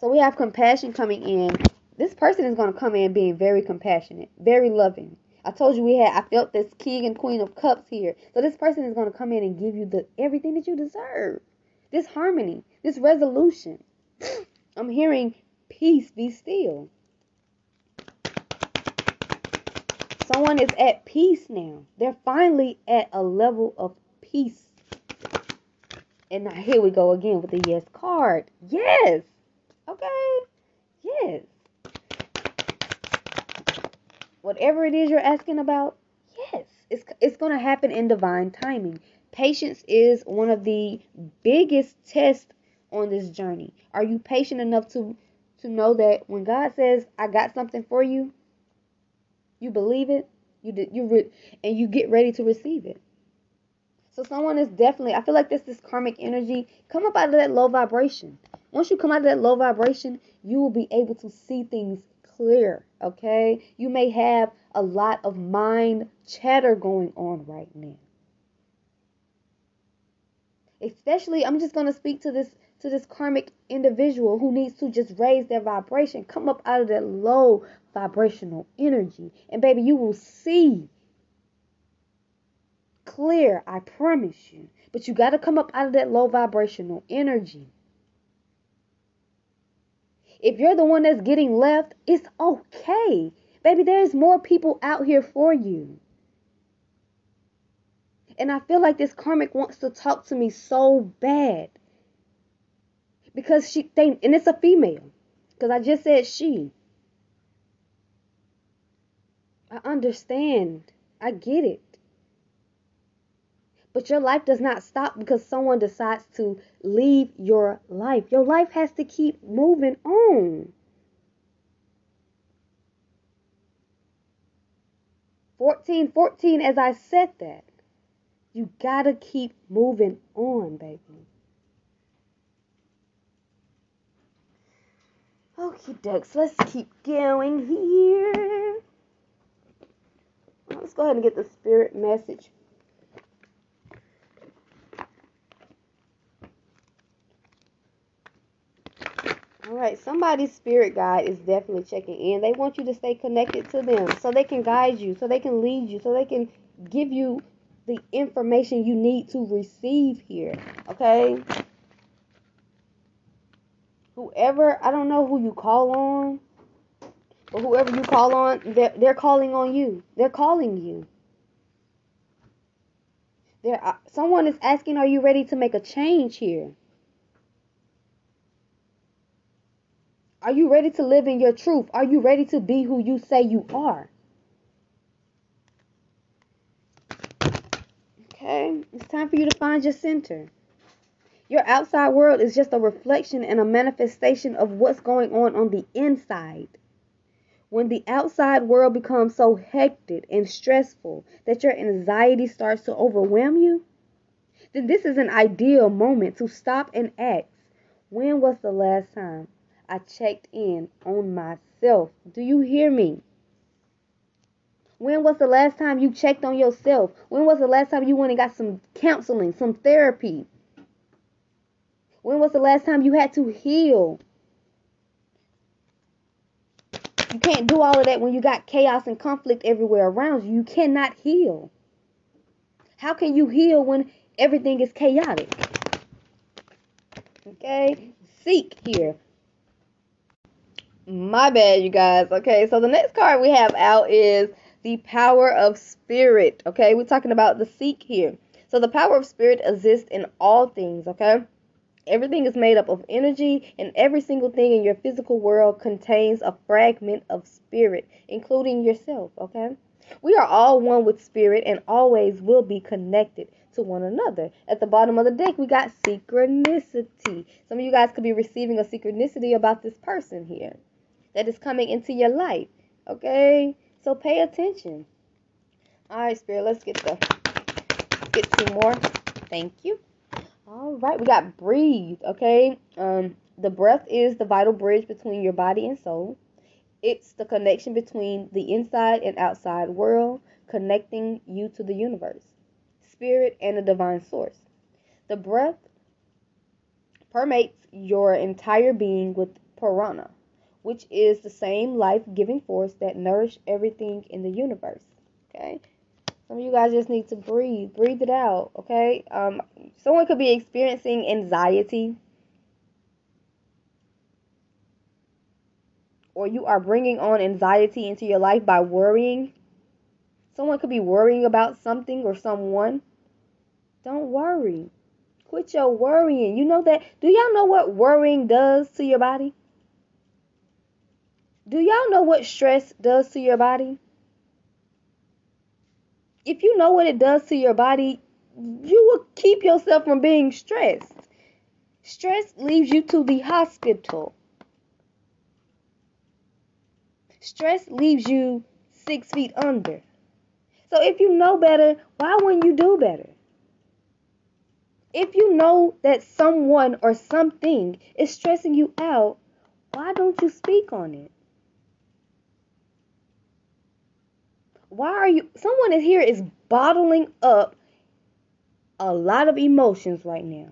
So 0.00 0.08
we 0.08 0.18
have 0.18 0.36
compassion 0.36 0.92
coming 0.92 1.22
in 1.22 1.56
this 1.96 2.14
person 2.14 2.44
is 2.44 2.56
going 2.56 2.72
to 2.72 2.78
come 2.78 2.96
in 2.96 3.12
being 3.12 3.36
very 3.36 3.62
compassionate, 3.62 4.30
very 4.38 4.68
loving. 4.68 5.16
I 5.44 5.52
told 5.52 5.76
you 5.76 5.84
we 5.84 5.98
had, 5.98 6.24
I 6.24 6.28
felt 6.28 6.52
this 6.52 6.72
king 6.78 7.06
and 7.06 7.16
queen 7.16 7.40
of 7.40 7.54
cups 7.54 7.88
here. 7.88 8.16
So 8.32 8.40
this 8.40 8.56
person 8.56 8.84
is 8.84 8.94
going 8.94 9.10
to 9.10 9.16
come 9.16 9.30
in 9.30 9.44
and 9.44 9.58
give 9.58 9.76
you 9.76 9.86
the 9.86 10.06
everything 10.18 10.54
that 10.54 10.66
you 10.66 10.74
deserve. 10.74 11.40
This 11.92 12.06
harmony, 12.06 12.64
this 12.82 12.98
resolution. 12.98 13.84
I'm 14.76 14.88
hearing 14.88 15.34
peace 15.68 16.10
be 16.10 16.30
still. 16.30 16.88
Someone 20.26 20.58
is 20.58 20.72
at 20.78 21.04
peace 21.04 21.48
now. 21.48 21.84
They're 21.98 22.16
finally 22.24 22.78
at 22.88 23.08
a 23.12 23.22
level 23.22 23.74
of 23.76 23.94
peace. 24.22 24.66
And 26.30 26.44
now 26.44 26.54
here 26.54 26.80
we 26.80 26.90
go 26.90 27.12
again 27.12 27.42
with 27.42 27.50
the 27.50 27.62
yes 27.68 27.84
card. 27.92 28.50
Yes. 28.68 29.22
Okay. 29.88 30.38
Yes 31.02 31.42
whatever 34.44 34.84
it 34.84 34.94
is 34.94 35.08
you're 35.08 35.18
asking 35.18 35.58
about, 35.58 35.96
yes, 36.52 36.66
it's 36.90 37.04
it's 37.22 37.36
going 37.38 37.52
to 37.52 37.58
happen 37.58 37.90
in 37.90 38.08
divine 38.08 38.50
timing. 38.50 39.00
Patience 39.32 39.82
is 39.88 40.22
one 40.26 40.50
of 40.50 40.64
the 40.64 41.00
biggest 41.42 41.96
tests 42.06 42.52
on 42.94 43.10
this 43.10 43.28
journey. 43.28 43.74
Are 43.92 44.04
you 44.04 44.18
patient 44.18 44.60
enough 44.60 44.88
to 44.92 45.16
to 45.58 45.68
know 45.68 45.94
that 45.94 46.22
when 46.28 46.44
God 46.44 46.74
says, 46.76 47.06
"I 47.18 47.28
got 47.28 47.54
something 47.54 47.82
for 47.82 48.02
you," 48.02 48.32
you 49.60 49.70
believe 49.70 50.10
it, 50.10 50.28
you 50.62 50.72
you 50.92 51.06
re- 51.06 51.30
and 51.62 51.76
you 51.76 51.86
get 51.86 52.10
ready 52.10 52.32
to 52.32 52.44
receive 52.44 52.86
it. 52.86 53.00
So 54.10 54.22
someone 54.22 54.58
is 54.58 54.68
definitely, 54.68 55.14
I 55.14 55.22
feel 55.22 55.34
like 55.34 55.50
this 55.50 55.62
this 55.62 55.80
karmic 55.80 56.16
energy. 56.20 56.68
Come 56.88 57.04
up 57.04 57.16
out 57.16 57.28
of 57.28 57.34
that 57.34 57.50
low 57.50 57.68
vibration. 57.68 58.38
Once 58.70 58.90
you 58.90 58.96
come 58.96 59.10
out 59.10 59.18
of 59.18 59.24
that 59.24 59.40
low 59.40 59.56
vibration, 59.56 60.20
you 60.42 60.60
will 60.60 60.70
be 60.70 60.86
able 60.92 61.16
to 61.16 61.30
see 61.30 61.64
things 61.64 62.00
clear, 62.36 62.84
okay? 63.02 63.64
You 63.76 63.88
may 63.88 64.10
have 64.10 64.50
a 64.74 64.82
lot 64.82 65.20
of 65.24 65.36
mind 65.36 66.08
chatter 66.26 66.74
going 66.76 67.12
on 67.16 67.44
right 67.46 67.68
now. 67.74 67.96
Especially, 70.84 71.44
I'm 71.44 71.58
just 71.58 71.74
going 71.74 71.86
to 71.86 71.92
speak 71.92 72.22
to 72.22 72.32
this 72.32 72.50
to 72.80 72.90
this 72.90 73.06
karmic 73.06 73.50
individual 73.70 74.38
who 74.38 74.52
needs 74.52 74.78
to 74.78 74.90
just 74.90 75.18
raise 75.18 75.46
their 75.46 75.60
vibration, 75.60 76.24
come 76.24 76.48
up 76.48 76.60
out 76.66 76.82
of 76.82 76.88
that 76.88 77.04
low 77.04 77.64
vibrational 77.94 78.66
energy. 78.78 79.32
And 79.48 79.62
baby, 79.62 79.80
you 79.82 79.96
will 79.96 80.12
see 80.12 80.90
clear, 83.04 83.62
I 83.66 83.80
promise 83.80 84.52
you. 84.52 84.68
But 84.92 85.08
you 85.08 85.14
got 85.14 85.30
to 85.30 85.38
come 85.38 85.58
up 85.58 85.70
out 85.72 85.86
of 85.86 85.92
that 85.94 86.10
low 86.10 86.28
vibrational 86.28 87.04
energy. 87.08 87.68
If 90.40 90.58
you're 90.58 90.76
the 90.76 90.84
one 90.84 91.04
that's 91.04 91.22
getting 91.22 91.56
left, 91.56 91.94
it's 92.06 92.28
okay. 92.38 93.32
Baby, 93.62 93.82
there's 93.82 94.14
more 94.14 94.38
people 94.38 94.78
out 94.82 95.06
here 95.06 95.22
for 95.22 95.54
you. 95.54 96.00
And 98.38 98.50
I 98.50 98.60
feel 98.60 98.80
like 98.80 98.98
this 98.98 99.12
karmic 99.12 99.54
wants 99.54 99.78
to 99.78 99.90
talk 99.90 100.26
to 100.26 100.34
me 100.34 100.50
so 100.50 101.00
bad. 101.20 101.70
Because 103.34 103.70
she 103.70 103.90
they 103.94 104.18
and 104.22 104.34
it's 104.34 104.46
a 104.46 104.54
female. 104.54 105.10
Because 105.50 105.70
I 105.70 105.80
just 105.80 106.02
said 106.04 106.26
she. 106.26 106.72
I 109.70 109.80
understand. 109.84 110.92
I 111.20 111.30
get 111.30 111.64
it. 111.64 111.80
But 113.92 114.10
your 114.10 114.20
life 114.20 114.44
does 114.44 114.60
not 114.60 114.82
stop 114.82 115.16
because 115.18 115.44
someone 115.44 115.78
decides 115.78 116.26
to 116.34 116.58
leave 116.82 117.30
your 117.38 117.80
life. 117.88 118.24
Your 118.32 118.44
life 118.44 118.72
has 118.72 118.90
to 118.92 119.04
keep 119.04 119.42
moving 119.44 119.96
on. 120.04 120.72
14, 125.58 126.10
14, 126.10 126.60
as 126.60 126.76
I 126.76 126.92
said 126.92 127.30
that. 127.38 127.64
You 128.54 128.70
gotta 128.80 129.14
keep 129.14 129.52
moving 129.68 130.18
on, 130.34 130.76
baby. 130.76 131.00
Okay, 135.58 135.94
ducks, 136.02 136.34
let's 136.34 136.54
keep 136.72 136.90
going 137.02 137.66
here. 137.66 138.76
Let's 140.70 140.94
go 140.94 141.02
ahead 141.02 141.16
and 141.16 141.22
get 141.22 141.36
the 141.36 141.44
spirit 141.44 141.94
message 141.94 142.48
All 149.66 149.80
right, 149.80 149.98
somebody's 149.98 150.54
spirit 150.54 150.94
guide 150.94 151.26
is 151.26 151.38
definitely 151.38 151.84
checking 151.84 152.16
in. 152.16 152.42
They 152.42 152.52
want 152.52 152.76
you 152.76 152.84
to 152.84 152.94
stay 152.94 153.14
connected 153.14 153.70
to 153.70 153.80
them 153.80 154.14
so 154.20 154.30
they 154.30 154.44
can 154.44 154.62
guide 154.62 154.98
you, 154.98 155.16
so 155.18 155.26
they 155.26 155.40
can 155.40 155.62
lead 155.62 155.88
you, 155.88 155.98
so 156.00 156.12
they 156.12 156.26
can 156.26 156.48
give 156.90 157.10
you 157.10 157.40
the 157.86 157.98
information 158.12 158.84
you 158.84 158.94
need 158.94 159.28
to 159.30 159.46
receive 159.46 160.22
here. 160.26 160.54
Okay? 160.88 161.42
Whoever, 164.14 164.78
I 164.82 164.90
don't 164.90 165.08
know 165.08 165.26
who 165.26 165.42
you 165.42 165.52
call 165.52 165.90
on, 165.90 166.40
but 167.50 167.62
whoever 167.62 167.94
you 167.94 168.02
call 168.02 168.34
on, 168.34 168.60
they're, 168.64 168.92
they're 168.96 169.14
calling 169.14 169.54
on 169.54 169.74
you. 169.74 170.02
They're 170.16 170.30
calling 170.30 170.76
you. 170.76 171.06
There, 173.62 173.82
are, 173.82 173.94
uh, 173.94 174.10
someone 174.10 174.46
is 174.46 174.56
asking, 174.62 174.98
"Are 174.98 175.06
you 175.06 175.20
ready 175.20 175.44
to 175.46 175.56
make 175.56 175.74
a 175.74 175.80
change 175.80 176.36
here? 176.36 176.70
Are 180.42 180.52
you 180.52 180.70
ready 180.70 180.90
to 180.90 181.02
live 181.02 181.26
in 181.26 181.40
your 181.40 181.52
truth? 181.52 181.88
Are 181.94 182.04
you 182.04 182.20
ready 182.20 182.44
to 182.46 182.60
be 182.60 182.82
who 182.82 182.98
you 182.98 183.18
say 183.18 183.40
you 183.40 183.66
are?" 183.72 184.10
Okay, 188.44 188.82
it's 188.92 189.08
time 189.08 189.30
for 189.30 189.36
you 189.36 189.48
to 189.48 189.56
find 189.56 189.82
your 189.82 189.94
center. 189.94 190.50
Your 191.48 191.66
outside 191.66 192.10
world 192.10 192.42
is 192.42 192.54
just 192.54 192.74
a 192.74 192.78
reflection 192.78 193.42
and 193.42 193.58
a 193.58 193.64
manifestation 193.64 194.54
of 194.54 194.72
what's 194.72 195.00
going 195.00 195.32
on 195.32 195.56
on 195.56 195.70
the 195.70 195.86
inside. 195.94 196.68
When 197.70 197.88
the 197.88 198.04
outside 198.06 198.64
world 198.64 198.92
becomes 198.92 199.34
so 199.34 199.54
hectic 199.54 200.26
and 200.30 200.46
stressful 200.46 201.24
that 201.46 201.62
your 201.62 201.72
anxiety 201.72 202.46
starts 202.46 202.82
to 202.82 202.94
overwhelm 202.94 203.56
you, 203.56 203.82
then 204.74 204.88
this 204.88 205.06
is 205.06 205.16
an 205.16 205.30
ideal 205.30 205.88
moment 205.88 206.36
to 206.36 206.46
stop 206.46 206.90
and 206.92 207.12
ask 207.16 207.48
when 208.10 208.42
was 208.42 208.58
the 208.60 208.72
last 208.72 209.14
time 209.14 209.48
I 209.88 210.00
checked 210.00 210.48
in 210.52 210.90
on 211.06 211.34
myself? 211.34 212.10
Do 212.30 212.42
you 212.42 212.60
hear 212.60 212.90
me? 212.90 213.22
When 215.04 215.22
was 215.22 215.36
the 215.36 215.46
last 215.46 215.76
time 215.76 215.98
you 215.98 216.10
checked 216.10 216.46
on 216.46 216.56
yourself? 216.56 217.10
When 217.28 217.44
was 217.44 217.58
the 217.58 217.66
last 217.66 217.90
time 217.90 218.04
you 218.04 218.16
went 218.16 218.30
and 218.30 218.38
got 218.38 218.56
some 218.56 218.80
counseling, 218.94 219.52
some 219.52 219.74
therapy? 219.74 220.46
When 222.22 222.38
was 222.38 222.52
the 222.52 222.58
last 222.58 222.86
time 222.86 223.02
you 223.02 223.12
had 223.12 223.34
to 223.34 223.48
heal? 223.48 224.18
You 227.34 227.38
can't 227.38 227.66
do 227.66 227.82
all 227.82 227.98
of 227.98 228.06
that 228.06 228.22
when 228.22 228.32
you 228.32 228.40
got 228.40 228.64
chaos 228.64 229.06
and 229.06 229.18
conflict 229.18 229.60
everywhere 229.66 230.08
around 230.08 230.44
you. 230.44 230.54
You 230.54 230.64
cannot 230.64 231.12
heal. 231.22 231.70
How 232.96 233.12
can 233.12 233.36
you 233.36 233.46
heal 233.48 233.84
when 233.84 234.10
everything 234.38 234.80
is 234.80 234.90
chaotic? 234.92 235.54
Okay? 237.46 238.14
Seek 238.42 238.74
here. 238.86 239.16
My 241.06 241.50
bad, 241.50 241.82
you 241.82 241.90
guys. 241.90 242.28
Okay, 242.32 242.66
so 242.70 242.80
the 242.80 242.88
next 242.88 243.14
card 243.14 243.42
we 243.42 243.50
have 243.50 243.74
out 243.74 244.10
is 244.10 244.48
the 244.84 244.98
power 244.98 245.50
of 245.50 245.76
spirit. 245.76 246.62
Okay, 246.66 246.94
we're 246.94 247.04
talking 247.04 247.32
about 247.32 247.58
the 247.58 247.66
seek 247.66 248.02
here. 248.02 248.36
So 248.68 248.78
the 248.78 248.88
power 248.88 249.16
of 249.16 249.26
spirit 249.26 249.60
exists 249.64 250.08
in 250.10 250.26
all 250.38 250.68
things. 250.68 251.08
Okay, 251.08 251.42
Everything 252.06 252.44
is 252.44 252.54
made 252.54 252.76
up 252.76 252.90
of 252.90 253.02
energy, 253.08 253.74
and 253.78 253.90
every 253.94 254.20
single 254.20 254.50
thing 254.50 254.72
in 254.72 254.84
your 254.84 254.94
physical 254.94 255.40
world 255.40 255.80
contains 255.80 256.42
a 256.42 256.54
fragment 256.66 257.22
of 257.30 257.46
spirit, 257.46 258.06
including 258.28 258.84
yourself, 258.84 259.32
okay? 259.38 259.70
We 260.20 260.34
are 260.34 260.44
all 260.44 260.82
one 260.82 261.06
with 261.06 261.24
spirit 261.24 261.62
and 261.64 261.80
always 261.88 262.42
will 262.42 262.60
be 262.60 262.78
connected 262.78 263.48
to 263.72 263.82
one 263.82 264.02
another. 264.02 264.50
At 264.68 264.80
the 264.80 264.86
bottom 264.86 265.18
of 265.18 265.24
the 265.24 265.30
deck, 265.30 265.56
we 265.56 265.66
got 265.66 265.92
synchronicity. 266.02 267.46
Some 267.70 267.78
of 267.78 267.84
you 267.84 267.90
guys 267.90 268.10
could 268.14 268.22
be 268.22 268.34
receiving 268.34 268.78
a 268.78 268.84
synchronicity 268.84 269.56
about 269.56 269.82
this 269.82 269.96
person 269.96 270.44
here 270.44 270.76
that 271.34 271.48
is 271.48 271.58
coming 271.58 271.88
into 271.88 272.12
your 272.12 272.28
life, 272.28 272.68
okay? 273.08 273.74
So 274.04 274.14
pay 274.14 274.42
attention. 274.42 275.06
All 276.10 276.18
right, 276.18 276.38
spirit, 276.38 276.62
let's 276.64 276.84
get 276.84 276.96
the 276.98 277.16
get 278.32 278.50
two 278.58 278.74
more. 278.74 278.92
Thank 279.48 279.72
you. 279.82 279.98
All 280.68 280.96
right, 280.96 281.18
we 281.18 281.24
got 281.24 281.56
breathe, 281.56 282.18
okay? 282.22 282.78
Um 282.98 283.36
the 283.56 283.70
breath 283.70 284.04
is 284.10 284.36
the 284.36 284.44
vital 284.44 284.74
bridge 284.74 285.08
between 285.08 285.40
your 285.40 285.54
body 285.54 285.86
and 285.86 285.98
soul. 285.98 286.36
It's 287.00 287.32
the 287.32 287.46
connection 287.46 287.94
between 287.94 288.50
the 288.52 288.74
inside 288.74 289.22
and 289.22 289.38
outside 289.38 289.88
world, 289.88 290.42
connecting 290.68 291.40
you 291.46 291.70
to 291.70 291.82
the 291.82 291.94
universe, 291.94 292.44
spirit, 293.10 293.56
and 293.62 293.78
the 293.78 293.82
divine 293.82 294.20
source. 294.20 294.60
The 295.28 295.36
breath 295.38 295.78
permeates 297.32 297.86
your 297.90 298.34
entire 298.34 298.92
being 298.92 299.32
with 299.32 299.56
prana, 299.78 300.28
which 300.84 301.06
is 301.10 301.40
the 301.40 301.48
same 301.48 301.94
life-giving 301.94 302.60
force 302.60 302.92
that 303.00 303.16
nourishes 303.16 303.58
everything 303.66 304.22
in 304.28 304.42
the 304.42 304.50
universe. 304.50 305.00
Okay? 305.48 305.80
Some 306.46 306.58
of 306.58 306.62
you 306.62 306.70
guys 306.70 306.92
just 306.92 307.08
need 307.08 307.26
to 307.28 307.36
breathe. 307.36 307.94
Breathe 307.96 308.20
it 308.20 308.28
out, 308.28 308.70
okay? 308.76 309.24
Um, 309.30 309.62
someone 309.96 310.26
could 310.26 310.36
be 310.36 310.52
experiencing 310.52 311.26
anxiety. 311.26 312.16
Or 316.34 316.46
you 316.46 316.66
are 316.66 316.80
bringing 316.80 317.18
on 317.18 317.40
anxiety 317.40 318.06
into 318.06 318.26
your 318.26 318.38
life 318.38 318.66
by 318.66 318.80
worrying. 318.80 319.54
Someone 320.54 320.78
could 320.78 320.90
be 320.90 321.00
worrying 321.00 321.46
about 321.46 321.82
something 321.82 322.24
or 322.24 322.34
someone. 322.34 323.00
Don't 324.04 324.30
worry. 324.30 324.90
Quit 325.48 325.72
your 325.72 325.96
worrying. 325.96 326.58
You 326.58 326.66
know 326.66 326.82
that? 326.82 327.00
Do 327.22 327.28
y'all 327.28 327.54
know 327.54 327.64
what 327.64 327.94
worrying 327.94 328.48
does 328.48 328.90
to 328.96 329.04
your 329.04 329.18
body? 329.18 329.54
Do 331.68 331.78
y'all 331.78 332.10
know 332.10 332.22
what 332.22 332.44
stress 332.44 332.92
does 333.00 333.30
to 333.30 333.40
your 333.40 333.56
body? 333.56 333.98
if 336.44 336.62
you 336.62 336.76
know 336.76 336.92
what 336.92 337.06
it 337.06 337.18
does 337.18 337.44
to 337.46 337.56
your 337.56 337.74
body, 337.74 338.20
you 338.56 339.08
will 339.10 339.26
keep 339.34 339.62
yourself 339.62 340.04
from 340.04 340.20
being 340.20 340.52
stressed. 340.52 341.12
Stress 342.02 342.52
leaves 342.56 342.90
you 342.90 343.02
to 343.02 343.24
the 343.24 343.40
hospital. 343.40 344.34
Stress 347.40 347.88
leaves 347.88 348.28
you 348.28 348.64
six 348.92 349.30
feet 349.30 349.52
under. 349.56 350.02
So 350.90 351.02
if 351.02 351.18
you 351.18 351.32
know 351.32 351.58
better, 351.58 351.96
why 352.18 352.36
wouldn't 352.40 352.64
you 352.64 352.76
do 352.76 352.98
better? 353.00 353.30
If 355.12 355.34
you 355.34 355.54
know 355.54 355.96
that 356.02 356.22
someone 356.22 356.96
or 357.02 357.14
something 357.14 357.98
is 358.16 358.32
stressing 358.34 358.74
you 358.74 358.92
out, 358.98 359.38
why 359.92 360.12
don't 360.12 360.40
you 360.42 360.50
speak 360.50 360.92
on 360.92 361.14
it? 361.14 361.30
Why 364.96 365.08
are 365.08 365.28
you 365.28 365.48
someone 365.56 365.92
is 365.92 366.04
here 366.04 366.20
is 366.20 366.42
bottling 366.68 367.26
up 367.42 367.74
a 369.00 369.12
lot 369.12 369.48
of 369.48 369.58
emotions 369.58 370.24
right 370.24 370.44
now. 370.44 370.68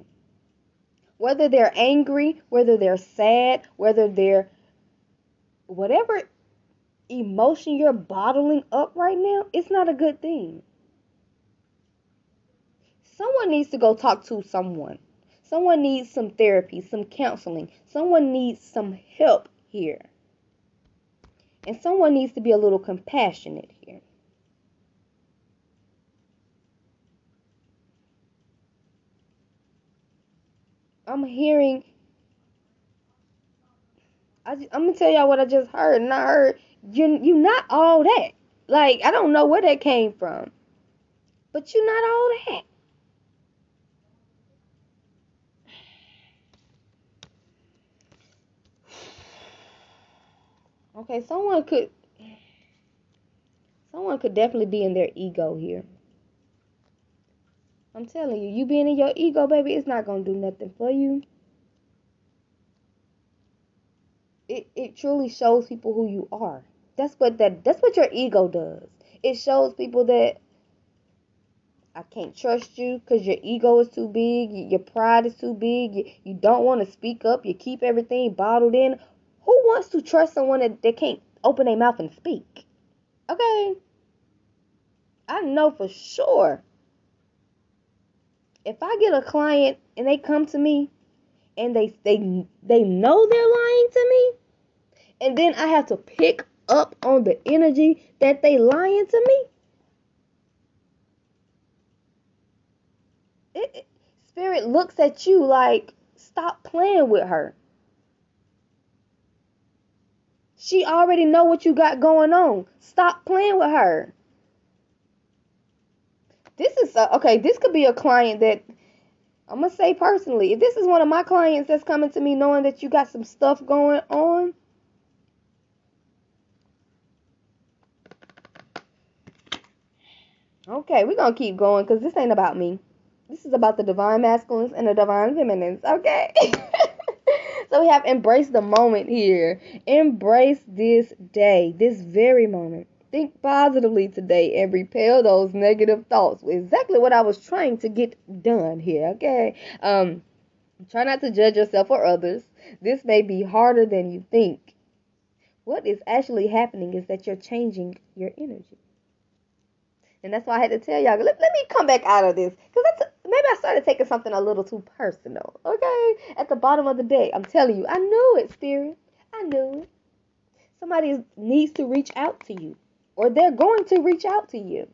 Whether 1.17 1.49
they're 1.49 1.73
angry 1.75 2.41
whether 2.49 2.77
they're 2.77 2.97
sad 2.97 3.63
whether 3.77 4.09
they're 4.09 4.49
whatever 5.67 6.23
emotion 7.09 7.77
you're 7.77 7.93
bottling 7.93 8.63
up 8.71 8.93
right 8.95 9.19
now 9.19 9.47
it's 9.53 9.71
not 9.71 9.89
a 9.89 9.95
good 9.95 10.23
thing. 10.23 10.63
Someone 13.17 13.51
needs 13.51 13.71
to 13.71 13.79
go 13.79 13.95
talk 13.95 14.25
to 14.27 14.43
someone. 14.43 14.99
Someone 15.43 15.83
needs 15.83 16.11
some 16.11 16.31
therapy 16.31 16.81
some 16.81 17.05
counseling. 17.05 17.71
Someone 17.91 18.33
needs 18.33 18.61
some 18.61 18.93
help 18.93 19.49
here. 19.69 20.01
And 21.67 21.81
someone 21.83 22.15
needs 22.15 22.33
to 22.35 22.41
be 22.41 22.53
a 22.53 22.57
little 22.57 22.79
compassionate 22.79 23.71
here 23.81 24.01
I'm 31.07 31.25
hearing. 31.25 31.85
I, 34.47 34.53
am 34.53 34.69
gonna 34.71 34.95
tell 34.95 35.11
y'all 35.11 35.29
what 35.29 35.41
I 35.41 35.47
just 35.47 35.71
heard, 35.71 36.01
and 36.03 36.13
I 36.13 36.23
heard 36.23 36.59
you 36.91 37.19
you 37.23 37.35
not 37.35 37.65
all 37.71 38.03
that. 38.05 38.31
Like 38.69 39.01
I 39.05 39.11
don't 39.11 39.33
know 39.33 39.47
where 39.47 39.63
that 39.63 39.81
came 39.81 40.13
from, 40.13 40.51
but 41.53 41.73
you're 41.75 41.87
not 41.87 42.05
all 42.05 42.31
that. 42.47 42.63
Okay, 50.95 51.23
someone 51.27 51.65
could 51.65 51.89
someone 53.91 54.19
could 54.19 54.35
definitely 54.35 54.67
be 54.67 54.85
in 54.85 54.93
their 54.95 55.09
ego 55.17 55.57
here. 55.57 55.85
I'm 57.95 58.07
telling 58.07 58.41
you, 58.43 58.49
you 58.49 58.65
being 58.65 58.89
in 58.89 58.97
your 58.97 59.13
ego, 59.15 59.47
baby, 59.47 59.75
it's 59.75 59.87
not 59.87 60.07
gonna 60.07 60.25
do 60.25 60.35
nothing 60.35 60.73
for 60.79 60.91
you. 60.91 61.23
It 64.49 64.67
it 64.75 64.97
truly 64.97 65.29
shows 65.29 65.67
people 65.67 65.93
who 65.93 66.09
you 66.09 66.27
are. 66.33 66.63
That's 66.97 67.15
what 67.21 67.37
that 67.39 67.65
that's 67.65 67.83
what 67.83 67.97
your 67.97 68.09
ego 68.11 68.49
does. 68.49 68.89
It 69.23 69.35
shows 69.35 69.75
people 69.75 70.07
that 70.07 70.39
I 71.95 72.03
can't 72.03 72.35
trust 72.35 72.79
you 72.79 72.99
because 72.99 73.27
your 73.27 73.37
ego 73.43 73.79
is 73.81 73.91
too 73.91 74.09
big, 74.09 74.51
your 74.71 74.81
pride 74.81 75.27
is 75.27 75.35
too 75.35 75.53
big, 75.53 75.95
you, 75.95 76.05
you 76.25 76.33
don't 76.33 76.65
want 76.65 76.85
to 76.85 76.91
speak 76.91 77.27
up, 77.27 77.45
you 77.45 77.53
keep 77.53 77.83
everything 77.83 78.33
bottled 78.33 78.75
in. 78.75 78.99
Who 79.43 79.53
wants 79.67 79.91
to 79.91 80.01
trust 80.01 80.33
someone 80.33 80.61
that 80.61 80.81
they 80.81 80.93
can't 80.93 81.21
open 81.45 81.67
their 81.67 81.77
mouth 81.77 82.01
and 82.01 82.11
speak? 82.11 82.65
Okay. 83.29 83.75
I 85.29 85.43
know 85.43 85.71
for 85.71 85.89
sure 85.89 86.63
if 88.65 88.77
I 88.83 88.97
get 89.01 89.15
a 89.15 89.23
client 89.23 89.79
and 89.97 90.07
they 90.07 90.19
come 90.19 90.47
to 90.47 90.59
me 90.59 90.91
and 91.57 91.75
they 91.75 91.95
they 92.05 92.47
they 92.63 92.83
know 92.83 93.27
they're 93.27 93.49
lying 93.49 93.89
to 93.93 94.07
me, 94.11 94.33
and 95.27 95.39
then 95.39 95.55
I 95.55 95.67
have 95.67 95.87
to 95.87 95.97
pick 95.97 96.47
up 96.69 96.97
on 97.03 97.25
the 97.25 97.39
energy 97.47 98.13
that 98.21 98.43
they 98.43 98.59
lying 98.59 99.07
to 99.07 99.25
me. 99.27 99.45
it 103.55 103.87
Spirit 104.27 104.67
looks 104.67 104.99
at 104.99 105.27
you 105.27 105.45
like, 105.45 105.93
stop 106.17 106.65
playing 106.65 107.11
with 107.11 107.25
her. 107.25 107.55
She 110.57 110.87
already 110.87 111.27
know 111.27 111.45
what 111.45 111.65
you 111.65 111.75
got 111.75 112.01
going 112.01 112.33
on. 112.33 112.67
Stop 112.81 113.27
playing 113.27 113.59
with 113.59 113.71
her. 113.71 114.15
This 116.57 116.77
is 116.77 116.95
a, 116.97 117.15
okay. 117.17 117.39
This 117.39 117.59
could 117.59 117.73
be 117.73 117.87
a 117.87 117.93
client 117.93 118.41
that 118.41 118.63
I'm 119.49 119.61
gonna 119.61 119.71
say 119.71 119.95
personally. 119.95 120.53
If 120.53 120.61
this 120.61 120.77
is 120.77 120.87
one 120.87 121.03
of 121.03 121.09
my 121.09 121.23
clients 121.23 121.69
that's 121.69 121.85
coming 121.85 122.11
to 122.11 122.21
me 122.21 122.35
knowing 122.35 122.63
that 122.65 122.83
you 122.83 122.89
got 122.89 123.09
some 123.09 123.25
stuff 123.25 123.65
going 123.65 124.01
on, 124.09 124.55
okay, 130.69 131.05
we're 131.05 131.17
gonna 131.17 131.35
keep 131.35 131.57
going 131.57 131.85
because 131.85 132.01
this 132.03 132.17
ain't 132.17 132.33
about 132.33 132.57
me. 132.57 132.79
This 133.29 133.45
is 133.47 133.53
about 133.53 133.77
the 133.77 133.83
divine 133.83 134.23
masculines 134.23 134.73
and 134.75 134.87
the 134.87 134.95
divine 134.95 135.35
feminines. 135.35 135.83
Okay. 135.85 136.33
so 137.71 137.81
we 137.81 137.89
have 137.89 138.05
embrace 138.05 138.49
the 138.49 138.61
moment 138.61 139.09
here. 139.09 139.61
Embrace 139.87 140.61
this 140.67 141.13
day, 141.33 141.75
this 141.79 142.01
very 142.01 142.47
moment. 142.47 142.87
Think 143.13 143.41
positively 143.43 144.09
today 144.09 144.61
and 144.63 144.73
repel 144.73 145.23
those 145.23 145.53
negative 145.55 146.07
thoughts. 146.09 146.43
Exactly 146.47 146.99
what 146.99 147.13
I 147.13 147.21
was 147.21 147.39
trying 147.39 147.79
to 147.79 147.89
get 147.89 148.17
done 148.43 148.81
here. 148.81 149.09
Okay. 149.17 149.55
Um, 149.83 150.23
try 150.91 151.05
not 151.05 151.21
to 151.21 151.31
judge 151.31 151.57
yourself 151.57 151.91
or 151.91 152.05
others. 152.05 152.43
This 152.81 153.05
may 153.05 153.23
be 153.23 153.43
harder 153.43 153.87
than 153.87 154.11
you 154.11 154.25
think. 154.31 154.75
What 155.65 155.87
is 155.87 156.01
actually 156.07 156.49
happening 156.49 156.95
is 156.95 157.07
that 157.07 157.27
you're 157.27 157.37
changing 157.37 157.99
your 158.17 158.31
energy. 158.39 158.79
And 160.25 160.33
that's 160.33 160.47
why 160.47 160.57
I 160.57 160.61
had 160.61 160.71
to 160.71 160.79
tell 160.79 161.01
y'all, 161.01 161.19
let, 161.19 161.39
let 161.41 161.53
me 161.53 161.65
come 161.69 161.87
back 161.87 162.03
out 162.05 162.25
of 162.25 162.37
this. 162.37 162.55
Because 162.55 163.11
maybe 163.25 163.45
I 163.51 163.57
started 163.59 163.85
taking 163.85 164.07
something 164.07 164.33
a 164.33 164.41
little 164.41 164.65
too 164.65 164.83
personal. 164.97 165.61
Okay? 165.65 166.15
At 166.37 166.49
the 166.49 166.57
bottom 166.57 166.87
of 166.87 166.97
the 166.97 167.03
day, 167.03 167.31
I'm 167.35 167.45
telling 167.45 167.77
you, 167.77 167.87
I 167.89 167.99
knew 167.99 168.37
it, 168.39 168.53
Spirit. 168.53 168.97
I 169.35 169.43
knew 169.43 169.83
it. 169.83 169.89
Somebody 170.81 171.19
needs 171.37 171.73
to 171.75 171.87
reach 171.87 172.11
out 172.17 172.41
to 172.47 172.61
you, 172.61 172.77
or 173.17 173.31
they're 173.31 173.53
going 173.53 173.85
to 173.87 174.01
reach 174.01 174.25
out 174.25 174.49
to 174.51 174.59
you. 174.59 174.89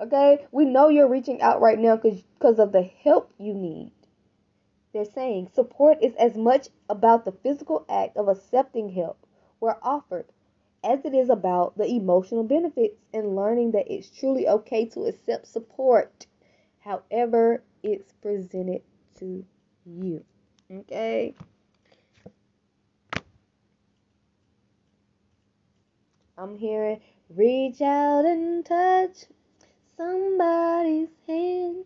Okay? 0.00 0.46
We 0.52 0.64
know 0.64 0.88
you're 0.88 1.08
reaching 1.08 1.40
out 1.42 1.60
right 1.60 1.78
now 1.78 1.96
because 1.96 2.58
of 2.58 2.72
the 2.72 2.82
help 2.82 3.32
you 3.38 3.54
need. 3.54 3.92
They're 4.92 5.04
saying 5.04 5.50
support 5.54 5.98
is 6.02 6.14
as 6.14 6.36
much 6.36 6.68
about 6.88 7.24
the 7.24 7.32
physical 7.32 7.84
act 7.88 8.16
of 8.16 8.28
accepting 8.28 8.90
help 8.90 9.26
where 9.58 9.78
offered 9.82 10.26
as 10.82 11.04
it 11.04 11.12
is 11.12 11.28
about 11.28 11.76
the 11.76 11.86
emotional 11.86 12.44
benefits 12.44 12.96
and 13.12 13.34
learning 13.34 13.72
that 13.72 13.92
it's 13.92 14.08
truly 14.10 14.48
okay 14.48 14.86
to 14.86 15.04
accept 15.04 15.46
support 15.46 16.26
however 16.80 17.62
it's 17.82 18.12
presented 18.22 18.82
to 19.18 19.44
you. 19.84 20.24
Okay? 20.70 21.34
I'm 26.40 26.56
hearing 26.56 27.00
reach 27.30 27.80
out 27.82 28.24
and 28.24 28.64
touch 28.64 29.24
somebody's 29.96 31.08
hand. 31.26 31.84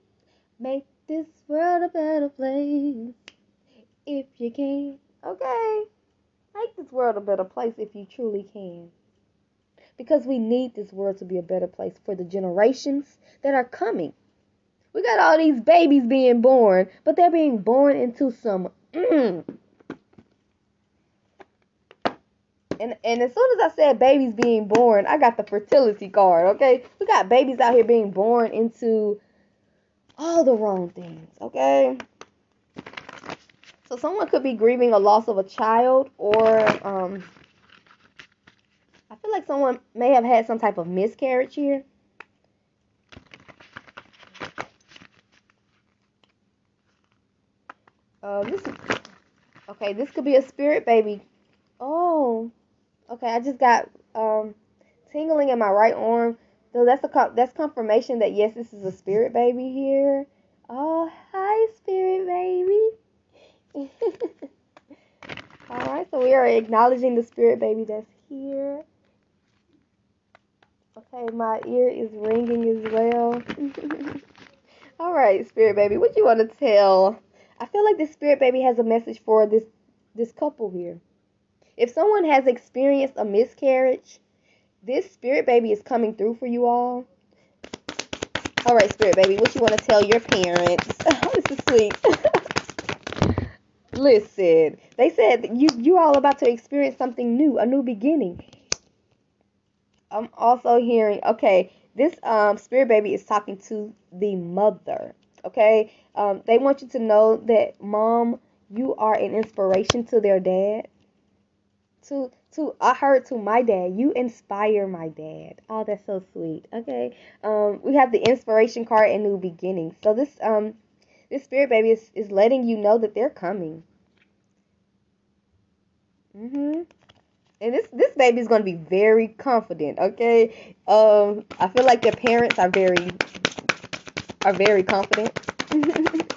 Make 0.61 0.85
this 1.09 1.27
world 1.49 1.83
a 1.85 1.89
better 1.89 2.29
place 2.29 3.15
if 4.07 4.27
you 4.37 4.51
can. 4.51 4.99
Okay? 5.25 5.85
Make 6.55 6.77
this 6.77 6.93
world 6.93 7.17
a 7.17 7.21
better 7.21 7.45
place 7.45 7.73
if 7.79 7.95
you 7.95 8.05
truly 8.05 8.47
can. 8.53 8.91
Because 9.97 10.27
we 10.27 10.39
need 10.39 10.75
this 10.75 10.93
world 10.93 11.17
to 11.19 11.25
be 11.25 11.39
a 11.39 11.43
better 11.43 11.67
place 11.67 11.95
for 12.05 12.15
the 12.15 12.25
generations 12.25 13.07
that 13.43 13.55
are 13.55 13.65
coming. 13.65 14.13
We 14.93 15.03
got 15.03 15.19
all 15.19 15.39
these 15.39 15.63
babies 15.63 16.05
being 16.07 16.43
born, 16.43 16.91
but 17.05 17.17
they're 17.17 17.31
being 17.31 17.63
born 17.63 17.97
into 17.97 18.31
some. 18.31 18.69
Mm. 18.93 19.45
And, 22.83 22.97
and 23.05 23.23
as 23.23 23.33
soon 23.33 23.61
as 23.61 23.73
I 23.73 23.77
said 23.77 24.01
babies 24.01 24.33
being 24.33 24.67
born, 24.67 25.07
I 25.07 25.17
got 25.17 25.37
the 25.37 25.45
fertility 25.45 26.09
card, 26.09 26.57
okay? 26.57 26.83
We 26.99 27.07
got 27.07 27.29
babies 27.29 27.61
out 27.61 27.75
here 27.75 27.85
being 27.85 28.11
born 28.11 28.51
into 28.51 29.21
all 30.19 30.43
the 30.43 30.53
wrong 30.53 30.91
things, 30.91 31.31
okay? 31.41 31.97
So 33.89 33.97
someone 33.97 34.27
could 34.27 34.43
be 34.43 34.55
grieving 34.55 34.93
a 34.93 34.99
loss 34.99 35.29
of 35.29 35.39
a 35.39 35.45
child, 35.45 36.11
or 36.19 36.59
um, 36.85 37.23
I 39.09 39.15
feel 39.15 39.31
like 39.31 39.47
someone 39.47 39.79
may 39.95 40.11
have 40.11 40.25
had 40.25 40.49
some 40.49 40.59
type 40.59 40.77
of 40.77 40.89
miscarriage 40.89 41.55
here. 41.55 41.85
Uh, 48.25 48.43
this 48.43 48.61
okay. 49.69 49.93
This 49.93 50.11
could 50.11 50.25
be 50.25 50.35
a 50.35 50.43
spirit 50.43 50.85
baby. 50.85 51.23
Oh, 51.79 52.51
okay. 53.13 53.29
I 53.29 53.41
just 53.41 53.59
got 53.59 53.89
um 54.15 54.55
tingling 55.11 55.51
in 55.51 55.59
my 55.59 55.71
right 55.71 55.95
arm. 55.95 56.39
So 56.73 56.85
that's 56.85 57.05
a 57.05 57.33
that's 57.35 57.53
confirmation 57.53 58.21
that 58.21 58.33
yes, 58.33 58.55
this 58.55 58.73
is 58.73 58.85
a 58.85 58.93
spirit 58.93 59.33
baby 59.33 59.71
here. 59.73 60.27
Oh, 60.69 61.11
hi, 61.33 61.73
spirit 61.77 62.27
baby. 62.27 63.91
All 65.71 65.79
right, 65.79 66.07
so 66.11 66.23
we 66.23 66.35
are 66.35 66.47
acknowledging 66.47 67.15
the 67.15 67.23
spirit 67.23 67.59
baby 67.61 67.85
that's 67.85 68.11
here. 68.29 68.85
Okay, 70.97 71.33
my 71.33 71.61
ear 71.67 71.89
is 71.89 72.11
ringing 72.13 72.69
as 72.69 72.93
well. 72.93 73.43
All 75.01 75.13
right, 75.13 75.49
spirit 75.49 75.77
baby, 75.77 75.97
what 75.97 76.15
do 76.15 76.21
you 76.21 76.27
want 76.27 76.41
to 76.41 76.57
tell 76.57 77.19
I 77.63 77.67
feel 77.67 77.85
like 77.85 77.97
the 77.97 78.07
spirit 78.07 78.41
baby 78.41 78.63
has 78.63 78.81
a 78.81 78.83
message 78.83 79.23
for 79.25 79.47
this 79.47 79.63
this 80.17 80.33
couple 80.33 80.71
here. 80.71 80.99
If 81.77 81.91
someone 81.91 82.25
has 82.25 82.47
experienced 82.47 83.15
a 83.17 83.25
miscarriage, 83.25 84.19
this 84.83 85.11
spirit 85.11 85.47
baby 85.47 85.73
is 85.73 85.83
coming 85.83 86.15
through 86.15 86.35
for 86.35 86.47
you 86.47 86.67
all. 86.67 87.07
All 88.67 88.75
right, 88.77 88.91
spirit 88.91 89.17
baby, 89.17 89.37
what 89.37 89.55
you 89.55 89.61
want 89.61 89.73
to 89.75 89.87
tell 89.87 90.03
your 90.03 90.21
parents? 90.21 91.01
Oh, 91.07 91.31
this 91.35 91.51
is 91.51 91.59
sweet. 91.69 91.95
Listen, 93.95 94.79
they 94.97 95.11
said 95.11 95.51
you 95.55 95.69
you 95.79 95.99
all 95.99 96.17
about 96.17 96.39
to 96.39 96.51
experience 96.51 96.97
something 96.97 97.37
new, 97.37 97.59
a 97.59 97.67
new 97.67 97.83
beginning. 97.83 98.43
I'm 100.11 100.29
also 100.35 100.79
hearing, 100.79 101.21
okay, 101.25 101.73
this 101.95 102.15
um 102.23 102.59
spirit 102.59 102.89
baby 102.89 103.15
is 103.15 103.25
talking 103.25 103.57
to 103.69 103.95
the 104.13 104.37
mother. 104.37 105.15
Okay, 105.45 105.93
um, 106.15 106.43
they 106.47 106.59
want 106.59 106.83
you 106.83 106.89
to 106.89 106.99
know 106.99 107.37
that 107.49 107.83
mom, 107.83 108.41
you 108.71 108.95
are 108.97 109.15
an 109.15 109.35
inspiration 109.35 110.05
to 110.07 110.21
their 110.21 110.41
dad. 110.41 110.89
To 112.09 112.31
to 112.53 112.75
I 112.81 112.95
heard 112.95 113.27
to 113.27 113.39
my 113.39 113.63
dad, 113.63 113.95
you 113.97 114.13
inspire 114.13 114.87
my 114.87 115.09
dad. 115.09 115.61
Oh, 115.71 115.85
that's 115.85 116.05
so 116.05 116.23
sweet. 116.33 116.67
Okay, 116.73 117.17
um, 117.45 117.81
we 117.83 117.95
have 117.95 118.13
the 118.13 118.19
inspiration 118.23 118.85
card 118.85 119.11
and 119.11 119.23
new 119.23 119.39
beginnings. 119.39 119.95
So 120.03 120.15
this 120.15 120.37
um 120.43 120.75
this 121.31 121.45
spirit 121.45 121.71
baby 121.71 121.91
is, 121.91 122.11
is 122.15 122.31
letting 122.31 122.65
you 122.65 122.77
know 122.77 122.99
that 122.99 123.15
they're 123.15 123.31
coming. 123.31 123.85
Mm 126.37 126.51
Mhm. 126.53 126.87
And 127.61 127.75
this 127.75 127.89
this 127.93 128.15
baby 128.17 128.41
is 128.41 128.49
to 128.49 128.63
be 128.63 128.75
very 128.75 129.29
confident. 129.29 129.99
Okay. 129.99 130.77
Um, 130.89 131.45
I 131.59 131.69
feel 131.69 131.85
like 131.85 132.03
their 132.03 132.13
parents 132.13 132.59
are 132.59 132.69
very 132.71 133.13
are 134.45 134.53
very 134.53 134.83
confident. 134.83 135.33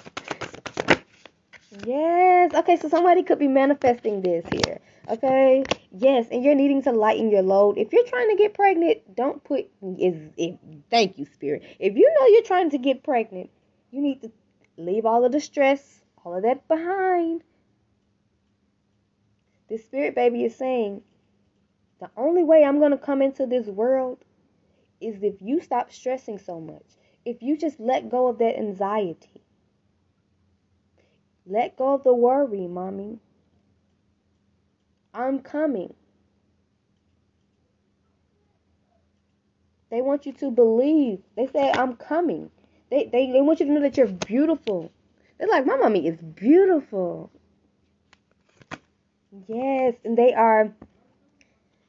yes. 1.84 2.54
Okay, 2.54 2.76
so 2.76 2.88
somebody 2.88 3.22
could 3.22 3.38
be 3.38 3.48
manifesting 3.48 4.22
this 4.22 4.46
here. 4.52 4.80
Okay. 5.08 5.64
Yes, 5.92 6.28
and 6.30 6.44
you're 6.44 6.54
needing 6.54 6.82
to 6.82 6.92
lighten 6.92 7.30
your 7.30 7.42
load. 7.42 7.78
If 7.78 7.92
you're 7.92 8.06
trying 8.06 8.30
to 8.30 8.36
get 8.36 8.54
pregnant, 8.54 9.14
don't 9.14 9.42
put 9.42 9.66
is 9.98 10.30
if 10.36 10.56
thank 10.90 11.18
you, 11.18 11.26
spirit. 11.26 11.64
If 11.78 11.94
you 11.96 12.12
know 12.18 12.26
you're 12.26 12.42
trying 12.42 12.70
to 12.70 12.78
get 12.78 13.02
pregnant, 13.02 13.50
you 13.90 14.00
need 14.00 14.22
to 14.22 14.32
leave 14.76 15.06
all 15.06 15.24
of 15.24 15.32
the 15.32 15.40
stress, 15.40 16.02
all 16.24 16.36
of 16.36 16.42
that 16.42 16.66
behind. 16.68 17.42
The 19.68 19.78
spirit 19.78 20.14
baby 20.14 20.44
is 20.44 20.54
saying, 20.56 21.02
the 22.00 22.10
only 22.16 22.44
way 22.44 22.64
I'm 22.64 22.78
going 22.78 22.92
to 22.92 22.98
come 22.98 23.22
into 23.22 23.46
this 23.46 23.66
world 23.66 24.18
is 25.00 25.22
if 25.22 25.40
you 25.40 25.60
stop 25.60 25.92
stressing 25.92 26.38
so 26.38 26.60
much 26.60 26.84
if 27.26 27.42
you 27.42 27.58
just 27.58 27.80
let 27.80 28.08
go 28.08 28.28
of 28.28 28.38
that 28.38 28.56
anxiety, 28.56 29.42
let 31.44 31.76
go 31.76 31.94
of 31.94 32.04
the 32.04 32.14
worry, 32.14 32.68
mommy. 32.68 33.18
I'm 35.16 35.40
coming. 35.40 35.94
They 39.90 40.02
want 40.02 40.26
you 40.26 40.32
to 40.34 40.50
believe. 40.50 41.20
They 41.36 41.46
say, 41.46 41.72
I'm 41.72 41.96
coming. 41.96 42.50
They, 42.90 43.08
they, 43.10 43.32
they 43.32 43.40
want 43.40 43.60
you 43.60 43.66
to 43.66 43.72
know 43.72 43.80
that 43.80 43.96
you're 43.96 44.06
beautiful. 44.06 44.92
They're 45.38 45.48
like, 45.48 45.64
my 45.64 45.76
mommy 45.76 46.06
is 46.06 46.18
beautiful. 46.20 47.30
Yes, 49.48 49.94
and 50.04 50.18
they 50.18 50.34
are 50.34 50.72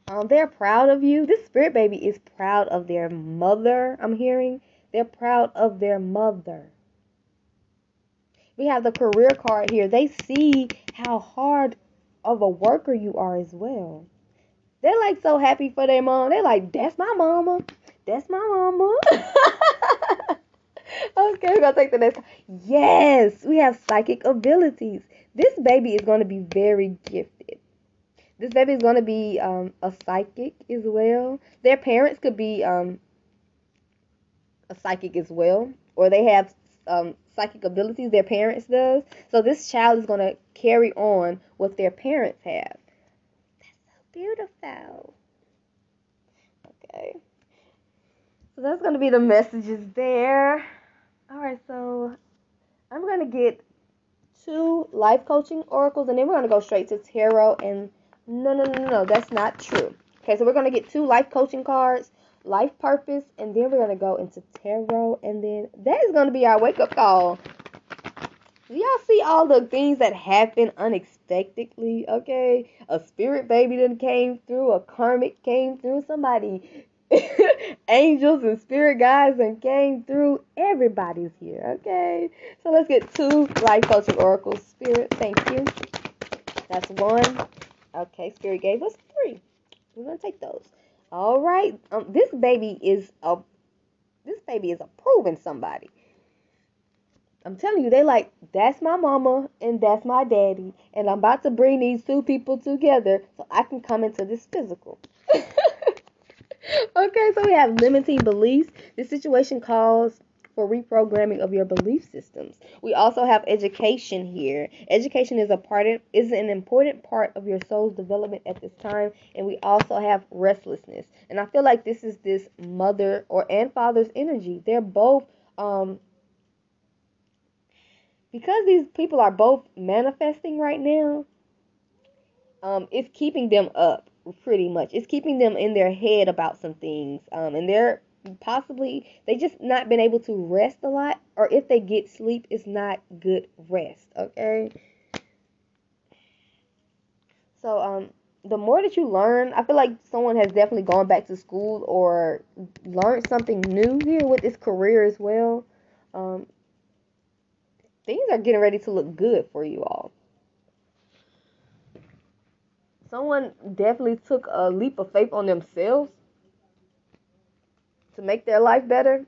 um, 0.08 0.28
they're 0.28 0.48
proud 0.48 0.88
of 0.88 1.04
you. 1.04 1.26
This 1.26 1.46
spirit 1.46 1.74
baby 1.74 1.98
is 1.98 2.18
proud 2.38 2.70
of 2.70 2.88
their 2.88 3.10
mother, 3.10 3.98
I'm 4.02 4.16
hearing. 4.16 4.62
They're 4.94 5.04
proud 5.04 5.52
of 5.54 5.82
their 5.82 6.00
mother. 6.00 6.72
We 8.56 8.68
have 8.68 8.84
the 8.84 8.92
career 8.92 9.32
card 9.36 9.70
here. 9.70 9.90
They 9.90 10.08
see 10.08 10.70
how 10.94 11.20
hard 11.20 11.76
of 12.28 12.42
a 12.42 12.50
worker 12.50 12.94
you 12.94 13.14
are 13.16 13.40
as 13.40 13.54
well. 13.54 14.06
They're 14.84 15.00
like 15.00 15.22
so 15.22 15.38
happy 15.38 15.70
for 15.70 15.88
their 15.88 16.02
mom. 16.02 16.30
They're 16.30 16.44
like, 16.44 16.72
that's 16.72 16.98
my 16.98 17.14
mama. 17.18 17.62
That's 18.06 18.30
my 18.30 18.38
mama. 18.38 18.98
okay, 21.18 21.48
we're 21.48 21.62
gonna 21.62 21.74
take 21.74 21.92
the 21.92 21.98
next. 21.98 22.20
Yes, 22.66 23.44
we 23.46 23.58
have 23.58 23.80
psychic 23.90 24.26
abilities. 24.26 25.02
This 25.34 25.54
baby 25.62 25.96
is 25.96 26.02
gonna 26.06 26.26
be 26.26 26.40
very 26.40 26.98
gifted. 27.10 27.60
This 28.40 28.52
baby 28.52 28.74
is 28.74 28.82
gonna 28.82 29.02
be 29.02 29.40
um, 29.40 29.74
a 29.82 29.94
psychic 30.06 30.54
as 30.70 30.84
well. 30.86 31.40
Their 31.64 31.78
parents 31.78 32.20
could 32.20 32.38
be 32.38 32.64
um, 32.64 33.00
a 34.70 34.76
psychic 34.76 35.16
as 35.16 35.30
well, 35.30 35.72
or 35.96 36.10
they 36.10 36.26
have 36.26 36.54
um, 36.88 37.16
psychic 37.38 37.64
abilities 37.64 38.12
their 38.12 38.24
parents 38.24 38.66
does. 38.66 39.04
So 39.32 39.42
this 39.42 39.72
child 39.72 40.00
is 40.00 40.06
gonna 40.06 40.34
carry 40.54 40.92
on 40.94 41.40
what 41.56 41.78
their 41.78 41.92
parents 41.92 42.44
have. 42.44 42.78
That's 43.60 43.74
so 43.86 44.02
beautiful. 44.12 45.14
Okay. 46.68 47.14
So 48.56 48.62
that's 48.64 48.82
gonna 48.82 49.00
be 49.00 49.12
the 49.12 49.20
messages 49.20 49.88
there. 49.94 50.66
All 51.30 51.38
right, 51.38 51.60
so 51.68 52.16
I'm 52.92 53.08
gonna 53.08 53.28
get 53.28 53.64
two 54.44 54.90
life 54.92 55.26
coaching 55.26 55.64
oracles, 55.68 56.10
and 56.10 56.18
then 56.18 56.28
we're 56.28 56.34
gonna 56.34 56.48
go 56.48 56.60
straight 56.60 56.88
to 56.88 56.98
tarot. 56.98 57.58
And 57.64 57.92
no, 58.26 58.54
no, 58.54 58.64
no, 58.64 58.86
no, 58.86 59.06
that's 59.06 59.32
not 59.32 59.60
true. 59.60 59.94
Okay, 60.24 60.38
so 60.38 60.46
we're 60.46 60.54
gonna 60.54 60.72
get 60.72 60.90
two 60.90 61.06
life 61.06 61.30
coaching 61.30 61.64
cards 61.64 62.12
life 62.48 62.72
purpose, 62.80 63.24
and 63.38 63.56
then 63.56 63.70
we're 63.70 63.80
gonna 63.80 63.96
go 63.96 64.16
into 64.16 64.42
tarot, 64.64 65.20
and 65.24 65.44
then 65.44 65.70
that 65.86 66.04
is 66.06 66.12
gonna 66.14 66.32
be 66.32 66.46
our 66.46 66.60
wake 66.60 66.80
up 66.80 66.96
call. 66.96 67.38
Do 68.68 68.76
y'all 68.76 69.06
see 69.08 69.22
all 69.24 69.48
the 69.48 69.62
things 69.62 70.00
that 70.00 70.14
happen 70.14 70.72
unexpectedly? 70.78 72.06
Okay, 72.10 72.70
a 72.90 73.00
spirit 73.00 73.48
baby 73.48 73.78
that 73.78 74.00
came 74.00 74.40
through, 74.48 74.72
a 74.74 74.80
karmic 74.80 75.42
came 75.44 75.78
through, 75.78 76.04
somebody, 76.06 76.86
angels 77.88 78.44
and 78.44 78.60
spirit 78.60 79.00
guides 79.00 79.40
and 79.40 79.62
came 79.62 80.04
through. 80.04 80.44
Everybody's 80.58 81.32
here. 81.40 81.78
Okay, 81.80 82.30
so 82.62 82.72
let's 82.72 82.88
get 82.88 83.14
two 83.14 83.48
life 83.62 83.84
coaching 83.84 84.18
oracles. 84.18 84.62
Spirit, 84.64 85.12
thank 85.12 85.38
you. 85.50 85.66
That's 86.70 86.90
one. 86.90 87.48
Okay, 87.96 88.34
spirit 88.36 88.62
gave 88.62 88.84
us 88.84 88.94
three. 89.14 89.40
We're 89.96 90.06
gonna 90.06 90.18
take 90.18 90.40
those. 90.42 90.66
All 91.12 91.42
right. 91.42 91.80
Um, 91.92 92.06
this 92.10 92.30
baby 92.32 92.78
is 92.82 93.12
a 93.24 93.38
this 94.26 94.40
baby 94.42 94.72
is 94.72 94.82
approving 94.82 95.38
somebody. 95.38 95.90
I'm 97.46 97.56
telling 97.56 97.84
you, 97.84 97.90
they 97.90 98.04
like 98.04 98.32
that's 98.52 98.82
my 98.82 98.98
mama 98.98 99.50
and 99.62 99.80
that's 99.80 100.04
my 100.04 100.26
daddy, 100.26 100.74
and 100.94 101.10
I'm 101.10 101.20
about 101.20 101.44
to 101.44 101.50
bring 101.50 101.80
these 101.80 102.04
two 102.04 102.22
people 102.22 102.58
together 102.58 103.24
so 103.38 103.48
I 103.50 103.64
can 103.64 103.80
come 103.80 104.04
into 104.04 104.26
this 104.26 104.46
physical. 104.52 105.00
okay, 105.34 107.32
so 107.34 107.46
we 107.46 107.54
have 107.54 107.80
limiting 107.80 108.18
beliefs. 108.18 108.70
This 108.98 109.10
situation 109.10 109.62
calls 109.62 110.20
for 110.58 110.68
reprogramming 110.68 111.40
of 111.40 111.54
your 111.54 111.66
belief 111.66 112.10
systems. 112.12 112.56
We 112.82 112.96
also 112.96 113.26
have 113.26 113.44
education 113.46 114.26
here. 114.26 114.70
Education 114.90 115.38
is 115.38 115.52
a 115.52 115.58
part 115.58 115.86
of, 115.86 116.02
is 116.14 116.32
an 116.32 116.50
important 116.50 117.04
part 117.04 117.32
of 117.36 117.48
your 117.48 117.60
soul's 117.70 117.94
development 117.94 118.42
at 118.48 118.60
this 118.60 118.74
time, 118.82 119.12
and 119.36 119.46
we 119.46 119.60
also 119.62 120.00
have 120.00 120.26
restlessness. 120.32 121.06
And 121.30 121.40
I 121.40 121.46
feel 121.46 121.64
like 121.64 121.86
this 121.86 122.04
is 122.04 122.18
this 122.24 122.50
mother 122.58 123.24
or 123.30 123.46
and 123.52 123.72
father's 123.72 124.08
energy. 124.16 124.64
They're 124.66 124.82
both 124.82 125.26
um 125.60 126.00
because 128.32 128.66
these 128.66 128.88
people 128.96 129.20
are 129.20 129.32
both 129.32 129.68
manifesting 129.78 130.58
right 130.58 130.80
now. 130.80 131.26
Um, 132.64 132.88
it's 132.90 133.10
keeping 133.14 133.50
them 133.50 133.70
up 133.76 134.10
pretty 134.44 134.70
much. 134.70 134.90
It's 134.92 135.06
keeping 135.06 135.38
them 135.38 135.56
in 135.56 135.76
their 135.76 135.94
head 135.94 136.28
about 136.28 136.60
some 136.60 136.74
things. 136.74 137.22
Um, 137.32 137.54
and 137.54 137.70
they're 137.70 138.02
possibly 138.36 139.06
they 139.26 139.36
just 139.36 139.60
not 139.62 139.90
been 139.90 140.00
able 140.00 140.20
to 140.20 140.46
rest 140.46 140.78
a 140.84 140.90
lot 140.90 141.20
or 141.36 141.48
if 141.52 141.68
they 141.68 141.80
get 141.80 142.10
sleep 142.10 142.46
it's 142.50 142.68
not 142.68 143.00
good 143.20 143.48
rest 143.70 144.08
okay? 144.18 144.72
So 147.62 147.80
um 147.80 148.10
the 148.46 148.58
more 148.58 148.82
that 148.82 148.96
you 148.96 149.10
learn 149.10 149.52
i 149.54 149.64
feel 149.64 149.76
like 149.76 149.92
someone 150.10 150.38
has 150.38 150.52
definitely 150.54 150.84
gone 150.84 151.08
back 151.08 151.26
to 151.28 151.36
school 151.36 151.84
or 151.88 152.44
learned 152.86 153.24
something 153.24 153.74
new 153.74 154.00
here 154.00 154.26
with 154.26 154.42
this 154.42 154.56
career 154.56 155.04
as 155.04 155.20
well. 155.20 155.66
Um 156.14 156.46
things 158.06 158.24
are 158.32 158.38
getting 158.38 158.62
ready 158.62 158.80
to 158.80 158.92
look 158.92 159.16
good 159.16 159.46
for 159.52 159.64
you 159.66 159.84
all. 159.84 160.12
Someone 163.10 163.54
definitely 163.76 164.18
took 164.18 164.48
a 164.52 164.70
leap 164.70 165.00
of 165.00 165.12
faith 165.12 165.32
on 165.32 165.46
themselves 165.46 166.12
to 168.18 168.22
make 168.22 168.46
their 168.46 168.60
life 168.60 168.88
better. 168.88 169.26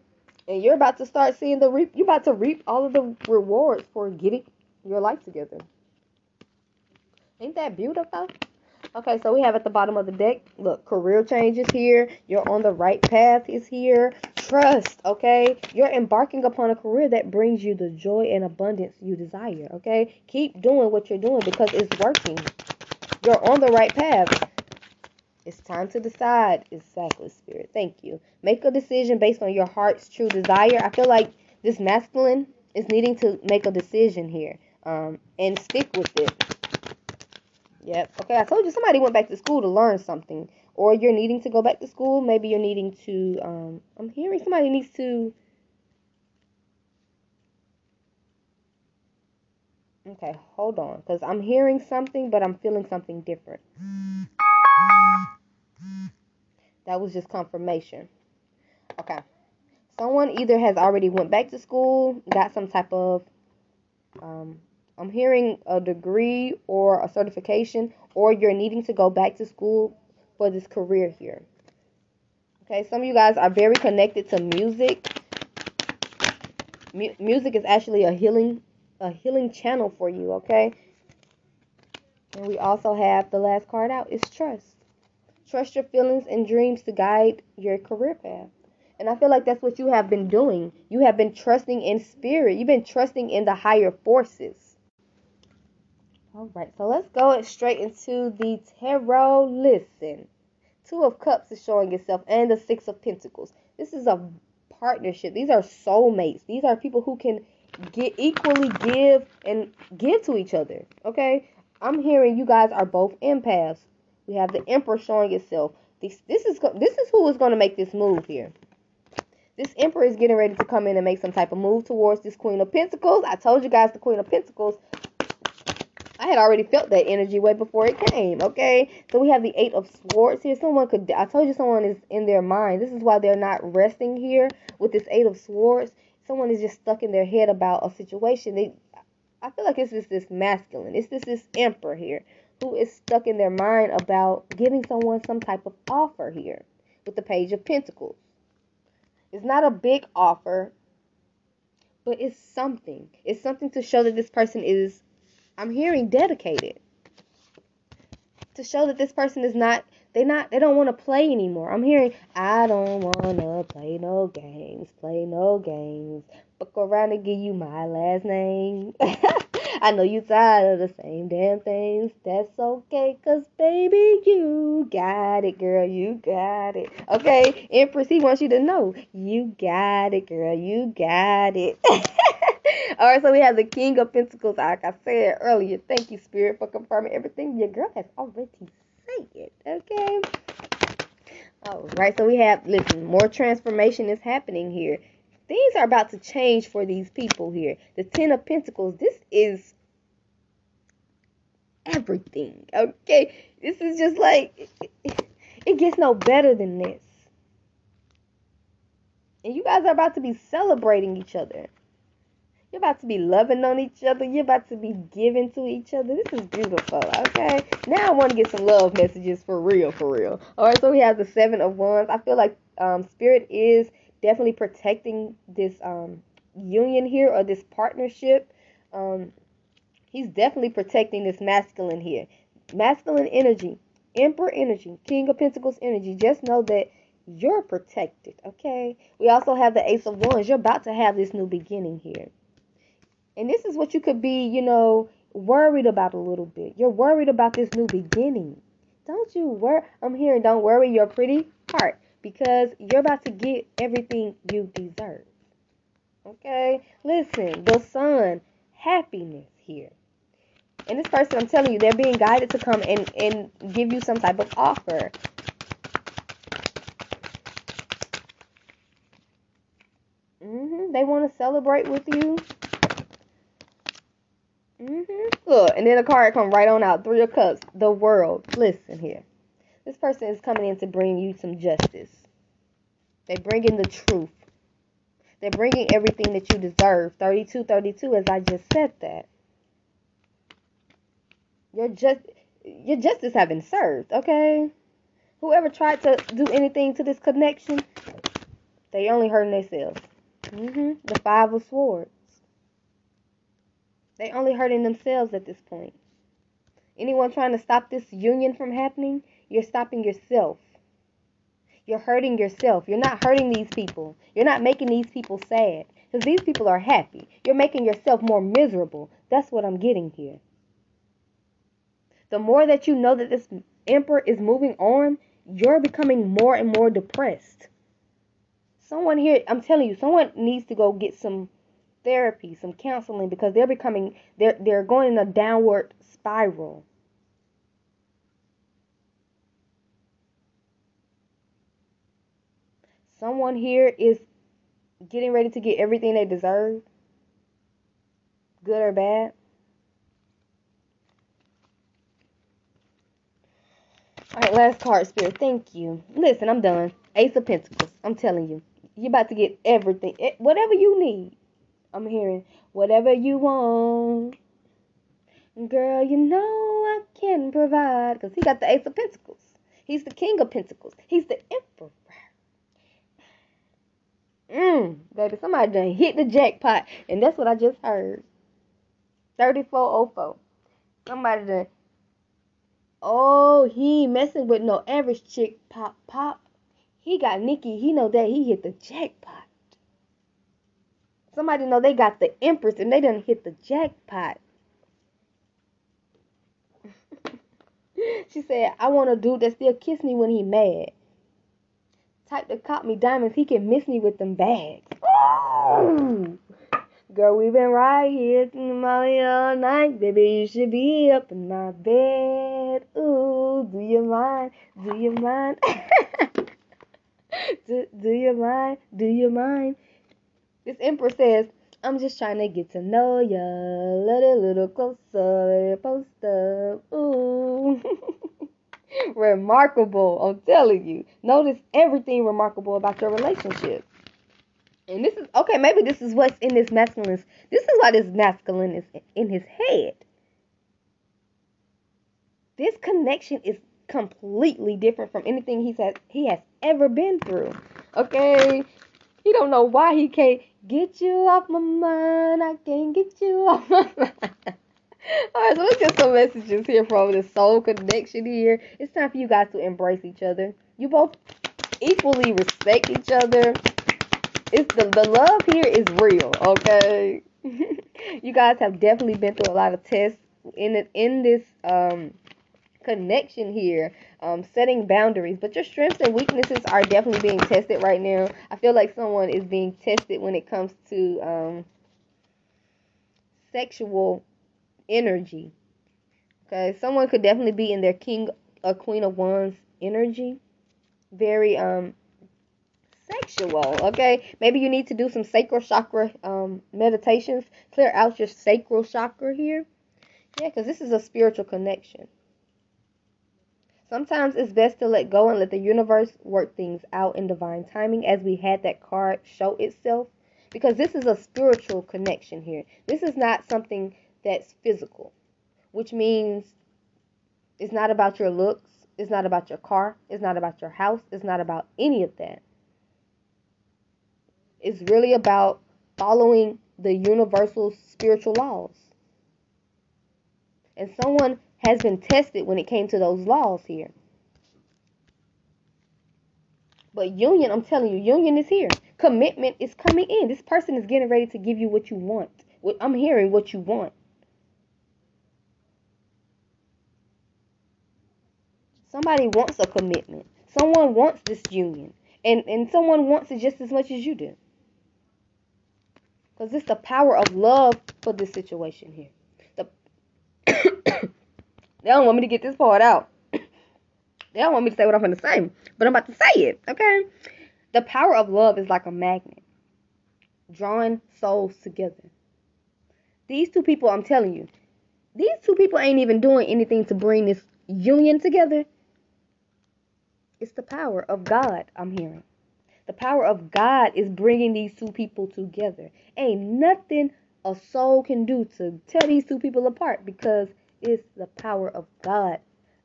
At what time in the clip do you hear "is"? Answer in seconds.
13.48-13.68, 32.76-32.88, 77.56-77.64, 84.12-84.22, 101.52-101.64, 103.94-104.08, 116.46-116.60, 116.98-117.10, 117.30-117.38, 120.04-120.16, 131.86-131.98, 132.92-133.02, 136.52-136.60, 142.76-142.94, 154.64-155.02, 159.46-159.56, 194.10-194.20, 199.32-199.74, 203.82-203.98, 216.42-216.48, 223.50-223.90, 243.66-243.78, 280.30-280.42, 324.20-324.40, 344.00-344.20, 435.16-435.28, 436.02-436.14, 437.64-437.70, 438.74-438.84, 443.44-443.58, 465.66-465.86, 479.30-479.44, 500.82-500.92, 510.94-511.06, 513.02-513.18, 538.38-538.48, 539.60-539.74, 540.76-540.86, 568.58-568.68, 583.96-584.10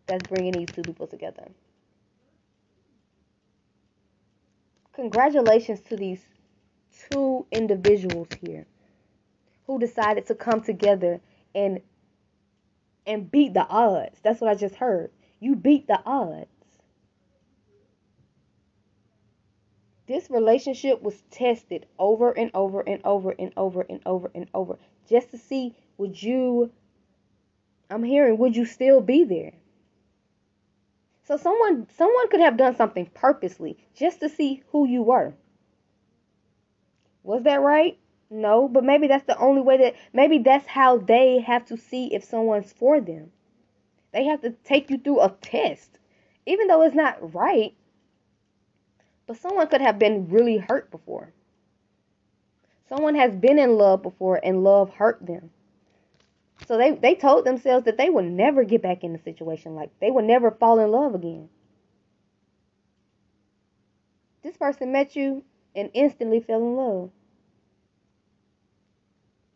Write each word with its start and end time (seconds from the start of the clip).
that's 0.07 0.25
bringing 0.25 0.53
these 0.55 0.71
two 0.71 0.85
people 0.85 1.07
together. 1.07 1.49
Congratulations 4.95 5.81
to 5.83 5.97
these 5.97 6.27
two 7.09 7.47
individuals 7.51 8.29
here 8.41 8.67
who 9.67 9.79
decided 9.79 10.27
to 10.27 10.35
come 10.35 10.61
together 10.63 11.21
and 11.55 11.81
and 13.07 13.31
beat 13.31 13.55
the 13.55 13.67
odds. 13.67 14.19
That's 14.23 14.41
what 14.41 14.51
I 14.51 14.55
just 14.55 14.77
heard. 14.77 15.11
You 15.41 15.57
beat 15.57 15.87
the 15.87 16.01
odds. 16.07 16.47
This 20.07 20.31
relationship 20.31 21.03
was 21.03 21.23
tested 21.31 21.87
over 21.99 22.31
and 22.33 22.51
over 22.55 22.81
and 22.81 23.01
over 23.05 23.31
and 23.31 23.53
over 23.57 23.83
and 23.83 24.01
over 24.05 24.31
and 24.35 24.49
over 24.53 24.79
just 25.09 25.31
to 25.31 25.39
see 25.39 25.75
would 25.97 26.23
you 26.23 26.71
I'm 27.91 28.03
hearing, 28.03 28.39
would 28.39 28.57
you 28.57 28.65
still 28.65 29.01
be 29.01 29.25
there? 29.25 29.53
So 31.25 31.37
someone 31.37 31.87
someone 31.97 32.29
could 32.29 32.41
have 32.41 32.57
done 32.57 32.77
something 32.77 33.07
purposely 33.15 33.79
just 33.95 34.21
to 34.21 34.29
see 34.29 34.63
who 34.73 34.87
you 34.87 35.03
were. 35.03 35.35
Was 37.23 37.45
that 37.45 37.63
right? 37.63 37.99
No, 38.31 38.69
but 38.69 38.85
maybe 38.85 39.07
that's 39.07 39.27
the 39.27 39.39
only 39.39 39.63
way 39.63 39.77
that 39.79 39.95
maybe 40.13 40.39
that's 40.39 40.67
how 40.67 40.99
they 40.99 41.39
have 41.41 41.65
to 41.67 41.77
see 41.77 42.15
if 42.15 42.25
someone's 42.25 42.73
for 42.73 43.01
them. 43.01 43.33
They 44.13 44.25
have 44.25 44.43
to 44.43 44.51
take 44.51 44.91
you 44.91 44.99
through 44.99 45.21
a 45.21 45.31
test. 45.41 45.99
Even 46.47 46.67
though 46.67 46.83
it's 46.83 46.95
not 46.95 47.35
right, 47.35 47.75
but 49.27 49.37
someone 49.37 49.69
could 49.69 49.81
have 49.81 49.99
been 49.99 50.29
really 50.29 50.59
hurt 50.59 50.91
before. 50.91 51.33
Someone 52.89 53.15
has 53.15 53.35
been 53.35 53.59
in 53.59 53.77
love 53.77 54.03
before 54.03 54.41
and 54.43 54.63
love 54.63 54.91
hurt 54.91 55.25
them. 55.25 55.51
So 56.67 56.79
they, 56.79 56.93
they 56.93 57.15
told 57.15 57.45
themselves 57.45 57.85
that 57.87 57.97
they 57.97 58.11
would 58.11 58.25
never 58.25 58.65
get 58.65 58.83
back 58.83 59.05
in 59.05 59.15
a 59.15 59.23
situation 59.23 59.75
like 59.75 59.91
they 60.01 60.11
would 60.11 60.25
never 60.25 60.51
fall 60.51 60.79
in 60.79 60.91
love 60.91 61.15
again. 61.15 61.49
This 64.43 64.57
person 64.57 64.93
met 64.93 65.17
you 65.17 65.43
and 65.75 65.91
instantly 65.95 66.41
fell 66.41 66.61
in 66.61 66.77
love. 66.77 67.11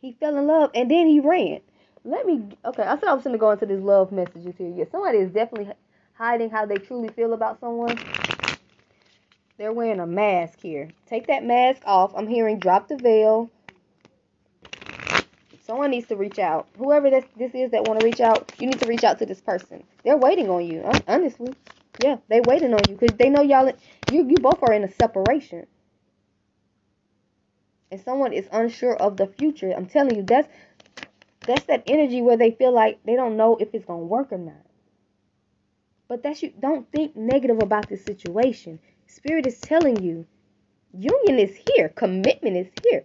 He 0.00 0.16
fell 0.18 0.36
in 0.36 0.46
love 0.46 0.70
and 0.74 0.90
then 0.90 1.06
he 1.06 1.20
ran. 1.20 1.60
Let 2.04 2.24
me 2.26 2.48
okay, 2.64 2.82
I 2.82 2.94
said 2.94 3.08
I 3.08 3.14
was 3.14 3.24
gonna 3.24 3.38
go 3.38 3.50
into 3.50 3.66
this 3.66 3.82
love 3.82 4.12
messages 4.12 4.54
here. 4.56 4.72
Yeah, 4.74 4.84
somebody 4.90 5.18
is 5.18 5.30
definitely 5.30 5.74
hiding 6.14 6.50
how 6.50 6.66
they 6.66 6.76
truly 6.76 7.08
feel 7.08 7.32
about 7.32 7.60
someone. 7.60 7.98
They're 9.58 9.72
wearing 9.72 9.98
a 9.98 10.06
mask 10.06 10.60
here. 10.60 10.88
Take 11.06 11.26
that 11.26 11.44
mask 11.44 11.82
off. 11.84 12.12
I'm 12.16 12.28
hearing 12.28 12.60
drop 12.60 12.86
the 12.86 12.96
veil. 12.96 13.50
Someone 15.66 15.90
needs 15.90 16.06
to 16.08 16.16
reach 16.16 16.38
out. 16.38 16.68
Whoever 16.78 17.10
this 17.10 17.24
this 17.36 17.50
is 17.54 17.72
that 17.72 17.82
want 17.82 17.98
to 17.98 18.06
reach 18.06 18.20
out, 18.20 18.52
you 18.58 18.68
need 18.68 18.78
to 18.80 18.86
reach 18.86 19.02
out 19.02 19.18
to 19.18 19.26
this 19.26 19.40
person. 19.40 19.82
They're 20.04 20.16
waiting 20.16 20.48
on 20.48 20.64
you. 20.64 20.88
Honestly, 21.08 21.52
yeah, 22.00 22.18
they 22.28 22.40
waiting 22.40 22.72
on 22.72 22.80
you 22.88 22.96
because 22.96 23.16
they 23.18 23.30
know 23.30 23.42
y'all. 23.42 23.72
You 24.12 24.28
you 24.28 24.36
both 24.36 24.62
are 24.62 24.72
in 24.72 24.84
a 24.84 24.92
separation, 24.92 25.66
and 27.90 28.00
someone 28.00 28.32
is 28.32 28.48
unsure 28.52 28.94
of 28.94 29.16
the 29.16 29.26
future. 29.26 29.72
I'm 29.76 29.86
telling 29.86 30.14
you, 30.14 30.22
that's 30.22 30.48
that's 31.40 31.64
that 31.64 31.82
energy 31.88 32.22
where 32.22 32.36
they 32.36 32.52
feel 32.52 32.72
like 32.72 33.00
they 33.04 33.16
don't 33.16 33.36
know 33.36 33.56
if 33.56 33.74
it's 33.74 33.84
gonna 33.84 33.98
work 33.98 34.30
or 34.30 34.38
not. 34.38 34.64
But 36.06 36.22
that's 36.22 36.44
you. 36.44 36.52
Don't 36.58 36.90
think 36.92 37.16
negative 37.16 37.58
about 37.60 37.88
this 37.88 38.04
situation. 38.04 38.78
Spirit 39.10 39.46
is 39.46 39.58
telling 39.58 40.02
you, 40.02 40.26
union 40.92 41.38
is 41.38 41.56
here. 41.56 41.88
Commitment 41.88 42.56
is 42.58 42.68
here. 42.84 43.04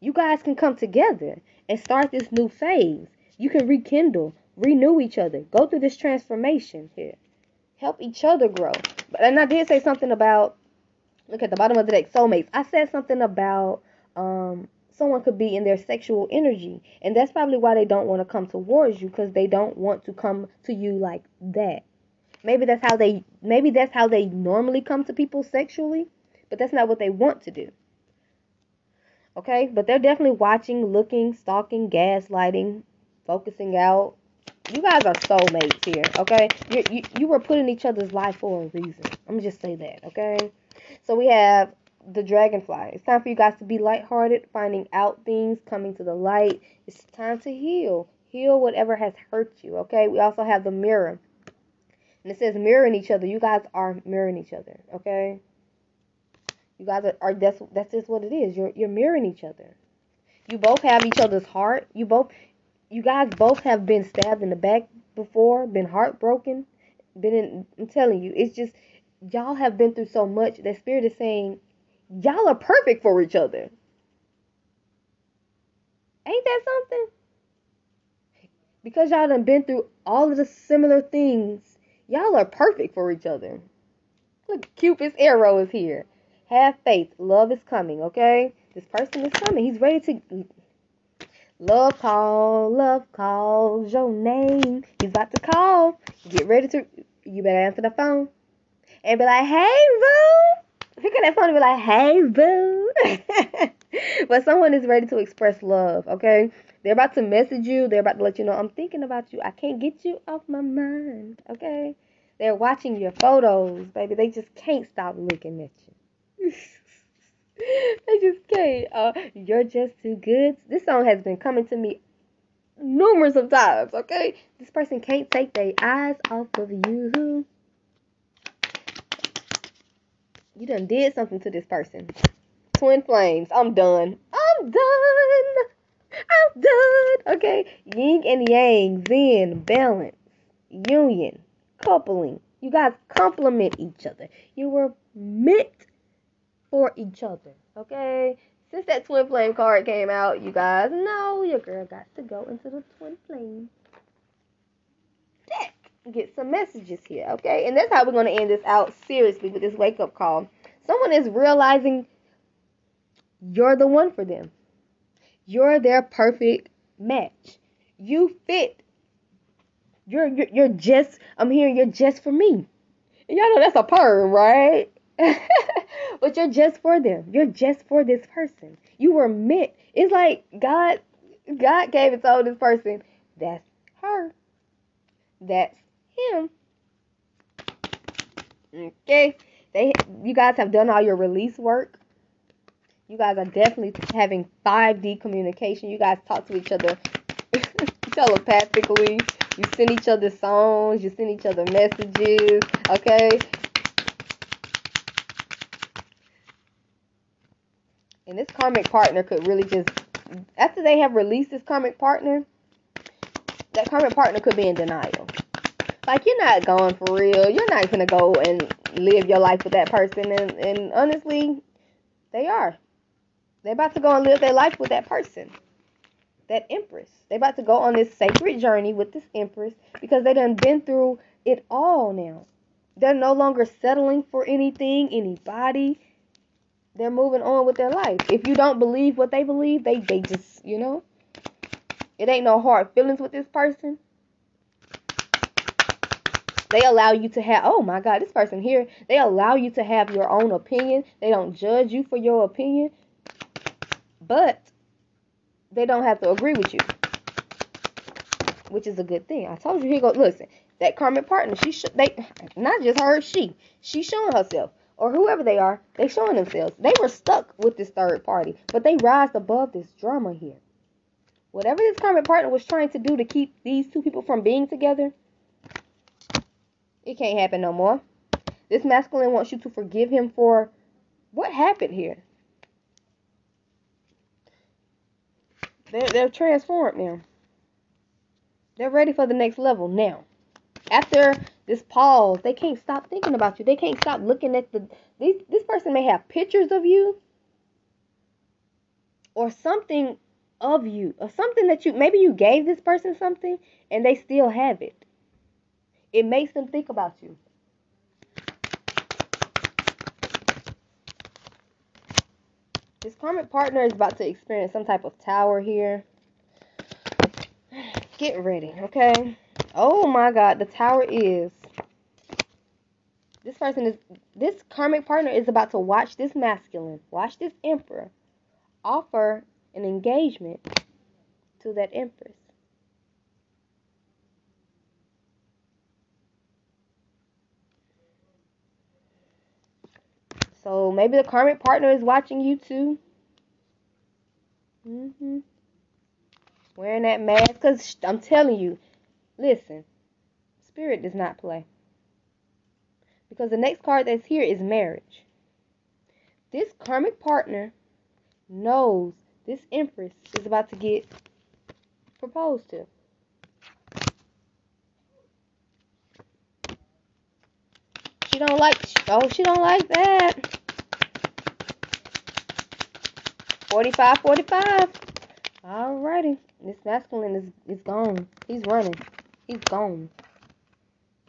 You 0.00 0.14
guys 0.14 0.42
can 0.42 0.56
come 0.56 0.74
together 0.74 1.40
and 1.68 1.78
start 1.78 2.10
this 2.10 2.32
new 2.32 2.48
phase. 2.48 3.06
You 3.36 3.50
can 3.50 3.68
rekindle, 3.68 4.34
renew 4.56 5.00
each 5.00 5.18
other, 5.18 5.40
go 5.40 5.66
through 5.66 5.80
this 5.80 5.98
transformation 5.98 6.90
here, 6.96 7.14
help 7.76 8.00
each 8.00 8.24
other 8.24 8.48
grow. 8.48 8.72
But 9.10 9.20
and 9.20 9.38
I 9.38 9.44
did 9.44 9.68
say 9.68 9.80
something 9.80 10.10
about 10.10 10.56
look 11.28 11.42
at 11.42 11.50
the 11.50 11.56
bottom 11.56 11.76
of 11.76 11.84
the 11.84 11.92
deck, 11.92 12.10
soulmates. 12.10 12.48
I 12.54 12.62
said 12.62 12.90
something 12.90 13.20
about 13.20 13.82
um 14.16 14.68
someone 14.92 15.22
could 15.22 15.36
be 15.36 15.54
in 15.54 15.62
their 15.64 15.76
sexual 15.76 16.26
energy, 16.30 16.82
and 17.02 17.14
that's 17.14 17.32
probably 17.32 17.58
why 17.58 17.74
they 17.74 17.84
don't 17.84 18.06
want 18.06 18.20
to 18.20 18.24
come 18.24 18.46
towards 18.46 19.00
you 19.02 19.08
because 19.08 19.32
they 19.32 19.46
don't 19.46 19.76
want 19.76 20.04
to 20.06 20.14
come 20.14 20.48
to 20.64 20.72
you 20.72 20.92
like 20.92 21.24
that. 21.42 21.84
Maybe 22.42 22.64
that's 22.64 22.82
how 22.82 22.96
they 22.96 23.24
maybe 23.42 23.70
that's 23.70 23.92
how 23.92 24.08
they 24.08 24.26
normally 24.26 24.80
come 24.80 25.04
to 25.04 25.12
people 25.12 25.42
sexually, 25.42 26.08
but 26.50 26.58
that's 26.58 26.72
not 26.72 26.88
what 26.88 26.98
they 26.98 27.10
want 27.10 27.42
to 27.42 27.50
do. 27.50 27.70
Okay, 29.36 29.70
but 29.72 29.86
they're 29.86 30.00
definitely 30.00 30.36
watching, 30.36 30.86
looking, 30.86 31.32
stalking, 31.32 31.88
gaslighting, 31.88 32.82
focusing 33.26 33.76
out. 33.76 34.16
You 34.72 34.82
guys 34.82 35.04
are 35.06 35.14
soulmates 35.14 35.84
here, 35.84 36.04
okay? 36.18 36.48
You, 36.70 36.82
you, 36.90 37.02
you 37.18 37.26
were 37.28 37.38
put 37.38 37.58
in 37.58 37.68
each 37.68 37.84
other's 37.84 38.12
life 38.12 38.36
for 38.36 38.64
a 38.64 38.66
reason. 38.66 39.04
I'm 39.28 39.36
gonna 39.36 39.42
just 39.42 39.62
say 39.62 39.76
that, 39.76 40.04
okay? 40.06 40.50
So 41.06 41.14
we 41.14 41.28
have 41.28 41.72
the 42.12 42.22
dragonfly. 42.22 42.90
It's 42.94 43.04
time 43.04 43.22
for 43.22 43.28
you 43.28 43.34
guys 43.36 43.56
to 43.58 43.64
be 43.64 43.78
lighthearted, 43.78 44.48
finding 44.52 44.88
out 44.92 45.24
things, 45.24 45.58
coming 45.68 45.94
to 45.96 46.04
the 46.04 46.14
light. 46.14 46.60
It's 46.86 47.04
time 47.12 47.38
to 47.40 47.52
heal. 47.52 48.08
Heal 48.30 48.60
whatever 48.60 48.96
has 48.96 49.14
hurt 49.30 49.52
you, 49.62 49.76
okay? 49.78 50.08
We 50.08 50.18
also 50.18 50.42
have 50.42 50.64
the 50.64 50.70
mirror. 50.70 51.18
And 52.24 52.32
it 52.32 52.38
says 52.38 52.54
mirroring 52.56 52.94
each 52.94 53.10
other. 53.10 53.26
You 53.26 53.40
guys 53.40 53.62
are 53.72 54.00
mirroring 54.04 54.38
each 54.38 54.52
other, 54.52 54.80
okay? 54.94 55.40
You 56.78 56.86
guys 56.86 57.04
are, 57.04 57.16
are 57.20 57.34
that's 57.34 57.60
that's 57.72 57.92
just 57.92 58.08
what 58.08 58.24
it 58.24 58.32
is. 58.32 58.56
You're 58.56 58.72
you're 58.74 58.88
mirroring 58.88 59.26
each 59.26 59.44
other. 59.44 59.76
You 60.50 60.58
both 60.58 60.82
have 60.82 61.04
each 61.04 61.18
other's 61.18 61.46
heart. 61.46 61.88
You 61.94 62.06
both 62.06 62.32
you 62.90 63.02
guys 63.02 63.28
both 63.36 63.60
have 63.60 63.84
been 63.84 64.04
stabbed 64.04 64.42
in 64.42 64.50
the 64.50 64.56
back 64.56 64.88
before, 65.14 65.66
been 65.66 65.86
heartbroken, 65.86 66.66
been 67.18 67.34
in 67.34 67.66
I'm 67.78 67.86
telling 67.86 68.22
you, 68.22 68.32
it's 68.34 68.54
just 68.54 68.72
y'all 69.30 69.54
have 69.54 69.76
been 69.76 69.94
through 69.94 70.06
so 70.06 70.26
much 70.26 70.58
that 70.58 70.76
spirit 70.76 71.04
is 71.04 71.16
saying 71.16 71.58
y'all 72.08 72.48
are 72.48 72.54
perfect 72.54 73.02
for 73.02 73.20
each 73.20 73.34
other. 73.34 73.70
Ain't 76.26 76.44
that 76.44 76.60
something? 76.64 77.06
Because 78.84 79.10
y'all 79.10 79.28
done 79.28 79.44
been 79.44 79.64
through 79.64 79.86
all 80.06 80.30
of 80.30 80.36
the 80.36 80.44
similar 80.44 81.02
things, 81.02 81.77
y'all 82.08 82.36
are 82.36 82.44
perfect 82.44 82.94
for 82.94 83.12
each 83.12 83.26
other. 83.26 83.60
Look, 84.48 84.74
Cupid's 84.74 85.14
arrow 85.18 85.58
is 85.58 85.70
here. 85.70 86.06
Have 86.48 86.76
faith. 86.84 87.12
Love 87.18 87.52
is 87.52 87.60
coming, 87.68 88.02
okay? 88.02 88.54
This 88.74 88.84
person 88.86 89.26
is 89.26 89.32
coming. 89.32 89.64
He's 89.64 89.80
ready 89.80 90.00
to. 90.00 90.46
Love 91.60 91.98
call, 91.98 92.72
love 92.74 93.10
calls 93.12 93.92
your 93.92 94.10
name. 94.10 94.84
He's 95.00 95.10
about 95.10 95.32
to 95.32 95.40
call. 95.40 96.00
Get 96.28 96.46
ready 96.46 96.68
to. 96.68 96.86
You 97.24 97.42
better 97.42 97.60
answer 97.60 97.82
the 97.82 97.90
phone 97.90 98.28
and 99.04 99.18
be 99.18 99.24
like, 99.24 99.44
"Hey, 99.44 99.86
boo." 100.00 100.67
Pick 101.00 101.12
up 101.14 101.22
that 101.22 101.34
phone 101.34 101.50
and 101.50 101.54
be 101.54 101.60
like, 101.60 101.80
"Hey, 101.80 102.22
boo." 102.22 102.92
but 104.28 104.44
someone 104.44 104.74
is 104.74 104.86
ready 104.86 105.06
to 105.06 105.18
express 105.18 105.62
love, 105.62 106.06
okay? 106.08 106.50
They're 106.82 106.92
about 106.92 107.14
to 107.14 107.22
message 107.22 107.66
you. 107.66 107.88
They're 107.88 108.00
about 108.00 108.18
to 108.18 108.24
let 108.24 108.38
you 108.38 108.44
know, 108.44 108.52
"I'm 108.52 108.68
thinking 108.68 109.02
about 109.02 109.32
you. 109.32 109.40
I 109.42 109.50
can't 109.50 109.80
get 109.80 110.04
you 110.04 110.20
off 110.26 110.42
my 110.48 110.60
mind," 110.60 111.40
okay? 111.50 111.94
They're 112.38 112.54
watching 112.54 113.00
your 113.00 113.12
photos, 113.12 113.86
baby. 113.88 114.14
They 114.14 114.28
just 114.28 114.54
can't 114.54 114.86
stop 114.86 115.16
looking 115.18 115.62
at 115.62 115.70
you. 115.86 116.52
I 118.08 118.18
just 118.20 118.46
can't. 118.48 118.86
Uh, 118.92 119.12
you're 119.34 119.64
just 119.64 120.00
too 120.02 120.16
good. 120.16 120.56
This 120.68 120.84
song 120.84 121.04
has 121.06 121.20
been 121.22 121.36
coming 121.36 121.66
to 121.68 121.76
me 121.76 122.00
numerous 122.80 123.36
of 123.36 123.50
times. 123.50 123.92
Okay, 123.94 124.36
this 124.58 124.70
person 124.70 125.00
can't 125.00 125.30
take 125.30 125.52
their 125.52 125.72
eyes 125.80 126.16
off 126.30 126.46
of 126.58 126.70
you. 126.70 127.44
You 130.58 130.66
done 130.66 130.86
did 130.86 131.14
something 131.14 131.38
to 131.40 131.50
this 131.50 131.64
person. 131.66 132.10
Twin 132.72 133.02
flames. 133.02 133.48
I'm 133.54 133.74
done. 133.74 134.18
I'm 134.32 134.70
done. 134.70 135.54
I'm 136.12 136.60
done. 136.60 137.36
Okay, 137.36 137.64
yin 137.94 138.24
and 138.26 138.48
yang, 138.48 139.04
zen, 139.06 139.60
balance, 139.60 140.16
union, 140.88 141.38
coupling. 141.84 142.40
You 142.60 142.72
guys 142.72 142.92
complement 143.08 143.76
each 143.78 144.04
other. 144.04 144.28
You 144.56 144.68
were 144.68 144.94
meant 145.14 145.86
for 146.70 146.92
each 146.96 147.22
other. 147.22 147.54
Okay? 147.76 148.36
Since 148.72 148.86
that 148.86 149.04
twin 149.04 149.28
flame 149.28 149.54
card 149.54 149.86
came 149.86 150.10
out, 150.10 150.42
you 150.42 150.50
guys 150.50 150.90
know 150.90 151.44
your 151.44 151.60
girl 151.60 151.84
got 151.84 152.06
to 152.16 152.22
go 152.22 152.44
into 152.50 152.68
the 152.68 152.82
twin 152.98 153.16
flame. 153.28 153.70
Get 156.12 156.34
some 156.34 156.50
messages 156.50 157.00
here, 157.06 157.26
okay? 157.32 157.66
And 157.66 157.76
that's 157.76 157.92
how 157.92 158.04
we're 158.04 158.12
going 158.12 158.26
to 158.26 158.40
end 158.40 158.50
this 158.50 158.64
out 158.64 158.94
seriously 159.06 159.50
with 159.50 159.62
this 159.62 159.74
wake 159.74 160.00
up 160.00 160.14
call. 160.14 160.48
Someone 160.86 161.12
is 161.12 161.28
realizing 161.28 162.06
you're 163.40 163.76
the 163.76 163.86
one 163.86 164.12
for 164.12 164.24
them. 164.24 164.50
You're 165.46 165.78
their 165.78 166.02
perfect 166.02 166.68
match. 166.98 167.58
You 167.98 168.36
fit. 168.46 168.82
You're 170.06 170.28
you're, 170.28 170.46
you're 170.52 170.68
just 170.68 171.18
I'm 171.36 171.50
hearing 171.50 171.76
you're 171.76 171.86
just 171.86 172.22
for 172.22 172.32
me. 172.32 172.66
And 173.28 173.38
y'all 173.38 173.54
know 173.54 173.60
that's 173.60 173.76
a 173.76 173.82
perm, 173.82 174.30
right? 174.30 174.90
but 176.20 176.36
you're 176.36 176.50
just 176.50 176.80
for 176.80 177.00
them. 177.00 177.24
You're 177.32 177.46
just 177.46 177.86
for 177.86 178.04
this 178.04 178.26
person. 178.32 178.78
You 178.96 179.12
were 179.12 179.28
meant. 179.28 179.72
It's 179.94 180.12
like 180.12 180.44
God 180.58 181.00
God 181.56 181.92
gave 181.92 182.12
and 182.12 182.22
told 182.22 182.46
this 182.46 182.58
person, 182.58 183.02
that's 183.38 183.64
her. 184.02 184.32
That's 185.40 185.76
him. 186.32 186.50
Okay. 188.74 189.36
They 189.74 189.92
you 190.22 190.34
guys 190.34 190.56
have 190.56 190.72
done 190.72 190.90
all 190.90 191.02
your 191.02 191.16
release 191.16 191.58
work. 191.58 191.98
You 193.08 193.16
guys 193.16 193.38
are 193.38 193.44
definitely 193.46 193.94
having 194.12 194.48
5D 194.64 195.20
communication. 195.20 195.88
You 195.88 195.98
guys 195.98 196.18
talk 196.26 196.46
to 196.48 196.56
each 196.56 196.72
other 196.72 196.98
telepathically. 198.14 199.22
You 199.56 199.64
send 199.74 199.90
each 199.90 200.08
other 200.08 200.30
songs, 200.30 201.02
you 201.02 201.10
send 201.10 201.30
each 201.30 201.46
other 201.46 201.64
messages, 201.64 202.62
okay? 202.90 203.40
And 208.26 208.38
this 208.38 208.48
karmic 208.54 208.90
partner 208.90 209.22
could 209.22 209.44
really 209.46 209.64
just, 209.64 209.88
after 210.56 210.82
they 210.82 210.98
have 210.98 211.14
released 211.14 211.50
this 211.50 211.62
karmic 211.62 211.98
partner, 211.98 212.44
that 213.72 213.88
karmic 213.88 214.14
partner 214.14 214.38
could 214.38 214.54
be 214.54 214.68
in 214.68 214.76
denial. 214.76 215.28
Like, 216.08 216.26
you're 216.26 216.42
not 216.44 216.64
going 216.64 216.96
for 216.96 217.14
real. 217.14 217.50
You're 217.50 217.68
not 217.68 217.90
to 217.90 218.06
go 218.06 218.40
and 218.40 218.72
live 218.94 219.28
your 219.28 219.40
life 219.40 219.62
with 219.64 219.74
that 219.74 219.90
person. 219.90 220.32
And, 220.32 220.58
and 220.58 220.92
honestly, 220.94 221.62
they 222.32 222.48
are. 222.48 222.78
They're 223.62 223.74
about 223.74 223.94
to 223.94 224.00
go 224.00 224.16
and 224.16 224.24
live 224.24 224.40
their 224.40 224.54
life 224.54 224.80
with 224.80 224.90
that 224.90 225.06
person. 225.06 225.52
That 226.48 226.66
empress. 226.70 227.10
They're 227.28 227.36
about 227.36 227.56
to 227.56 227.62
go 227.62 227.76
on 227.76 227.94
this 227.94 228.14
sacred 228.14 228.58
journey 228.58 228.94
with 228.94 229.12
this 229.12 229.24
empress 229.34 229.74
because 230.00 230.24
they 230.24 230.34
done 230.34 230.58
been 230.58 230.80
through 230.80 231.20
it 231.44 231.66
all 231.70 232.14
now. 232.14 232.46
They're 232.96 233.14
no 233.14 233.34
longer 233.34 233.66
settling 233.66 234.24
for 234.32 234.46
anything, 234.46 235.10
anybody 235.12 236.00
they're 236.96 237.10
moving 237.10 237.42
on 237.42 237.66
with 237.66 237.76
their 237.76 237.90
life. 237.90 238.22
If 238.26 238.44
you 238.44 238.56
don't 238.56 238.80
believe 238.80 239.18
what 239.18 239.30
they 239.30 239.44
believe, 239.44 239.84
they 239.84 240.00
they 240.00 240.20
just, 240.20 240.64
you 240.64 240.78
know, 240.78 241.04
it 242.18 242.28
ain't 242.28 242.44
no 242.44 242.60
hard 242.60 242.90
feelings 242.94 243.20
with 243.20 243.32
this 243.32 243.46
person. 243.46 243.98
They 246.70 246.84
allow 246.84 247.12
you 247.12 247.28
to 247.30 247.42
have, 247.42 247.62
oh 247.64 247.82
my 247.82 248.00
God, 248.00 248.20
this 248.20 248.32
person 248.32 248.60
here, 248.60 248.86
they 249.08 249.18
allow 249.18 249.54
you 249.54 249.70
to 249.72 249.82
have 249.82 250.10
your 250.10 250.28
own 250.28 250.50
opinion. 250.52 251.04
They 251.20 251.30
don't 251.30 251.54
judge 251.54 251.92
you 251.92 252.04
for 252.04 252.16
your 252.16 252.44
opinion, 252.44 252.90
but 254.20 254.60
they 255.72 255.86
don't 255.86 256.02
have 256.02 256.20
to 256.20 256.30
agree 256.30 256.54
with 256.54 256.74
you, 256.74 256.80
which 258.68 258.86
is 258.86 258.98
a 258.98 259.04
good 259.04 259.26
thing. 259.28 259.46
I 259.48 259.56
told 259.56 259.82
you, 259.82 259.88
here 259.88 260.00
go, 260.00 260.10
listen, 260.10 260.46
that 260.80 260.96
karmic 260.96 261.26
partner, 261.26 261.56
she, 261.56 261.72
sh- 261.72 261.86
they, 261.94 262.26
not 262.56 262.82
just 262.82 262.98
her, 262.98 263.20
she, 263.20 263.56
she's 263.80 264.06
showing 264.06 264.34
herself 264.34 264.70
or 264.98 265.12
whoever 265.12 265.44
they 265.44 265.58
are, 265.58 265.80
they 265.96 266.08
showing 266.08 266.36
themselves. 266.36 266.74
They 266.78 266.92
were 267.00 267.08
stuck 267.08 267.54
with 267.56 267.76
this 267.76 267.90
third 267.90 268.24
party, 268.24 268.58
but 268.72 268.84
they 268.84 268.96
rise 268.96 269.30
above 269.34 269.72
this 269.72 269.90
drama 269.92 270.34
here. 270.34 270.56
Whatever 271.52 271.78
this 271.78 271.98
karmic 271.98 272.26
partner 272.26 272.50
was 272.50 272.64
trying 272.64 272.90
to 272.90 272.98
do 272.98 273.16
to 273.16 273.24
keep 273.24 273.54
these 273.62 273.88
two 273.88 274.02
people 274.02 274.22
from 274.22 274.42
being 274.42 274.68
together, 274.68 275.12
it 277.08 277.16
can't 277.16 277.38
happen 277.38 277.62
no 277.62 277.72
more. 277.72 278.02
This 278.68 278.84
masculine 278.84 279.32
wants 279.32 279.50
you 279.50 279.58
to 279.60 279.70
forgive 279.70 280.10
him 280.10 280.28
for 280.28 280.68
what 281.32 281.50
happened 281.50 281.94
here. 281.94 282.18
They're, 285.90 286.08
they're 286.12 286.28
transformed 286.28 286.98
now. 286.98 287.20
They're 288.76 288.90
ready 288.90 289.14
for 289.14 289.26
the 289.26 289.32
next 289.32 289.56
level 289.56 289.88
now. 289.88 290.24
After 290.90 291.34
this 291.66 291.82
pause, 291.82 292.40
they 292.44 292.52
can't 292.52 292.78
stop 292.78 293.08
thinking 293.08 293.34
about 293.34 293.58
you. 293.58 293.64
They 293.64 293.76
can't 293.76 293.98
stop 293.98 294.20
looking 294.20 294.54
at 294.54 294.70
the 294.70 294.86
these, 295.18 295.40
this 295.48 295.64
person 295.64 295.94
may 295.94 296.04
have 296.04 296.28
pictures 296.28 296.70
of 296.70 296.84
you 296.84 297.16
or 299.34 299.50
something 299.50 300.18
of 300.60 300.86
you 300.86 301.14
or 301.16 301.30
something 301.30 301.68
that 301.68 301.86
you 301.86 301.94
maybe 301.94 302.18
you 302.18 302.34
gave 302.34 302.66
this 302.66 302.80
person 302.80 303.16
something 303.16 303.58
and 303.90 304.04
they 304.04 304.14
still 304.14 304.50
have 304.50 304.82
it. 304.82 305.06
It 306.12 306.24
makes 306.24 306.52
them 306.52 306.66
think 306.68 306.88
about 306.88 307.14
you. 307.22 307.36
This 313.02 313.14
karmic 313.14 313.50
partner 313.50 313.84
is 313.84 313.94
about 313.94 314.16
to 314.18 314.28
experience 314.28 314.72
some 314.72 314.84
type 314.84 315.04
of 315.04 315.18
tower 315.18 315.60
here. 315.60 316.04
Get 318.18 318.42
ready, 318.42 318.74
okay? 318.82 319.36
Oh 319.74 320.06
my 320.06 320.32
god, 320.32 320.58
the 320.58 320.66
tower 320.66 321.04
is 321.04 321.52
this 323.44 323.56
person 323.56 323.86
is 323.86 323.96
this 324.34 324.62
karmic 324.68 325.06
partner 325.06 325.30
is 325.30 325.48
about 325.48 325.70
to 325.70 325.78
watch 325.78 326.16
this 326.16 326.34
masculine, 326.34 327.00
watch 327.10 327.38
this 327.38 327.52
emperor 327.62 328.10
offer 328.84 329.44
an 329.74 329.84
engagement 329.84 330.60
to 331.60 331.72
that 331.74 331.90
empress. 331.92 332.34
So 340.68 340.92
maybe 340.92 341.16
the 341.16 341.24
karmic 341.24 341.60
partner 341.60 341.90
is 341.90 342.02
watching 342.02 342.42
you 342.42 342.58
too. 342.58 342.98
Mhm. 344.86 345.42
Wearing 346.76 347.04
that 347.04 347.22
mask, 347.22 347.58
cause 347.58 347.96
I'm 348.02 348.20
telling 348.20 348.60
you, 348.60 348.78
listen, 349.38 349.86
spirit 350.60 351.00
does 351.00 351.14
not 351.14 351.38
play. 351.38 351.64
Because 353.30 353.48
the 353.48 353.56
next 353.56 353.82
card 353.82 354.06
that's 354.06 354.26
here 354.26 354.42
is 354.42 354.60
marriage. 354.60 355.24
This 356.52 356.74
karmic 356.78 357.18
partner 357.18 357.72
knows 358.46 359.14
this 359.46 359.62
empress 359.72 360.12
is 360.34 360.44
about 360.44 360.68
to 360.68 360.76
get 360.76 361.08
proposed 362.18 362.68
to. 362.70 362.86
She 368.26 368.38
don't 368.38 368.58
like 368.58 368.78
oh 369.08 369.28
she 369.30 369.42
don't 369.42 369.62
like 369.62 369.88
that. 369.88 370.57
45 373.68 374.18
45. 374.18 374.92
Alrighty. 375.64 376.38
This 376.64 376.76
masculine 376.84 377.34
is 377.34 377.44
is 377.66 377.82
gone. 377.82 378.26
He's 378.46 378.62
running. 378.66 378.94
He's 379.46 379.60
gone. 379.60 380.08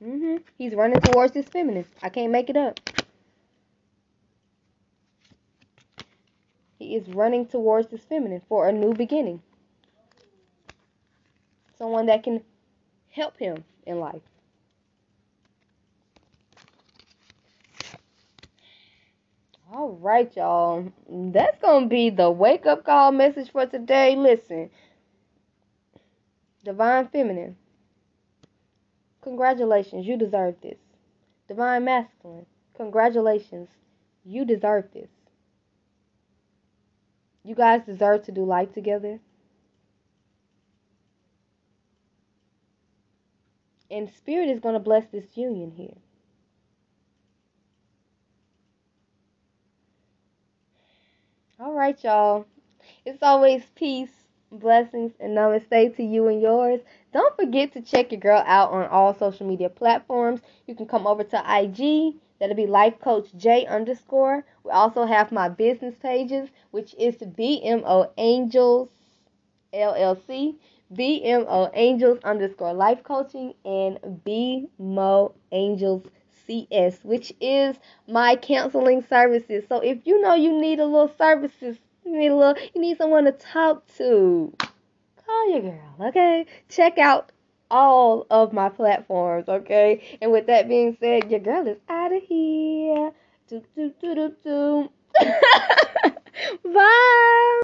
Mhm. 0.01 0.41
He's 0.57 0.73
running 0.73 1.01
towards 1.01 1.33
this 1.33 1.45
feminine. 1.47 1.85
I 2.01 2.09
can't 2.09 2.31
make 2.31 2.49
it 2.49 2.55
up. 2.55 2.79
He 6.77 6.95
is 6.95 7.09
running 7.09 7.45
towards 7.45 7.89
this 7.89 8.05
feminine 8.05 8.41
for 8.47 8.69
a 8.69 8.71
new 8.71 8.93
beginning. 8.93 9.41
Someone 11.77 12.05
that 12.05 12.23
can 12.23 12.43
help 13.09 13.37
him 13.37 13.65
in 13.85 13.99
life. 13.99 14.21
All 19.71 19.91
right, 20.01 20.35
y'all. 20.35 20.91
That's 21.07 21.59
going 21.59 21.83
to 21.83 21.89
be 21.89 22.09
the 22.09 22.31
wake 22.31 22.65
up 22.65 22.83
call 22.85 23.11
message 23.11 23.51
for 23.51 23.67
today. 23.67 24.15
Listen, 24.15 24.71
Divine 26.63 27.07
Feminine, 27.09 27.55
congratulations. 29.21 30.07
You 30.07 30.17
deserve 30.17 30.55
this. 30.63 30.79
Divine 31.47 31.85
Masculine, 31.85 32.47
congratulations. 32.75 33.69
You 34.25 34.43
deserve 34.43 34.85
this. 34.91 35.09
You 37.43 37.53
guys 37.53 37.81
deserve 37.85 38.23
to 38.25 38.31
do 38.31 38.45
life 38.45 38.73
together. 38.73 39.19
And 43.91 44.09
Spirit 44.09 44.49
is 44.49 44.59
going 44.59 44.73
to 44.73 44.79
bless 44.79 45.05
this 45.11 45.37
union 45.37 45.71
here. 45.71 45.95
All 51.61 51.73
right, 51.73 52.01
y'all. 52.05 52.45
It's 53.05 53.21
always 53.21 53.61
peace, 53.75 54.13
blessings, 54.49 55.11
and 55.19 55.35
namaste 55.37 55.97
to 55.97 56.03
you 56.03 56.29
and 56.29 56.41
yours. 56.41 56.79
Don't 57.11 57.35
forget 57.35 57.73
to 57.73 57.81
check 57.81 58.13
your 58.13 58.21
girl 58.21 58.41
out 58.45 58.71
on 58.71 58.87
all 58.87 59.13
social 59.13 59.45
media 59.45 59.67
platforms. 59.67 60.39
You 60.67 60.75
can 60.75 60.85
come 60.85 61.05
over 61.05 61.25
to 61.25 61.37
IG. 61.37 62.15
That'll 62.39 62.55
be 62.55 62.65
Life 62.65 63.01
Coach 63.01 63.27
J 63.35 63.65
underscore. 63.65 64.45
We 64.63 64.71
also 64.71 65.05
have 65.05 65.33
my 65.33 65.49
business 65.49 65.95
pages, 66.01 66.47
which 66.71 66.95
is 66.97 67.15
BMO 67.17 68.09
Angels 68.17 68.87
LLC, 69.73 70.55
BMO 70.93 71.71
Angels 71.73 72.19
underscore 72.23 72.73
Life 72.73 73.03
Coaching, 73.03 73.53
and 73.65 73.99
BMO 74.25 75.33
Angels 75.51 76.07
CS, 76.49 76.99
which 77.03 77.31
is 77.39 77.77
my 78.07 78.35
counseling 78.35 79.05
services. 79.07 79.63
So 79.69 79.79
if 79.81 79.99
you 80.05 80.19
know 80.19 80.33
you 80.33 80.59
need 80.59 80.79
a 80.79 80.85
little 80.85 81.13
services, 81.17 81.77
you 82.03 82.17
need 82.17 82.31
a 82.31 82.35
little, 82.35 82.61
you 82.73 82.81
need 82.81 82.97
someone 82.97 83.25
to 83.25 83.31
talk 83.31 83.85
to, 83.97 84.51
call 85.25 85.51
your 85.51 85.61
girl, 85.61 85.95
okay? 86.07 86.47
Check 86.67 86.97
out 86.97 87.31
all 87.69 88.25
of 88.31 88.51
my 88.51 88.69
platforms, 88.69 89.47
okay? 89.47 90.17
And 90.21 90.31
with 90.31 90.47
that 90.47 90.67
being 90.67 90.97
said, 90.99 91.29
your 91.29 91.39
girl 91.39 91.67
is 91.67 91.77
out 91.87 92.11
of 92.11 92.23
here. 92.23 93.11
Do, 93.47 93.63
do, 93.75 93.93
do, 94.01 94.15
do, 94.15 94.35
do. 94.43 94.89
Bye. 96.73 97.49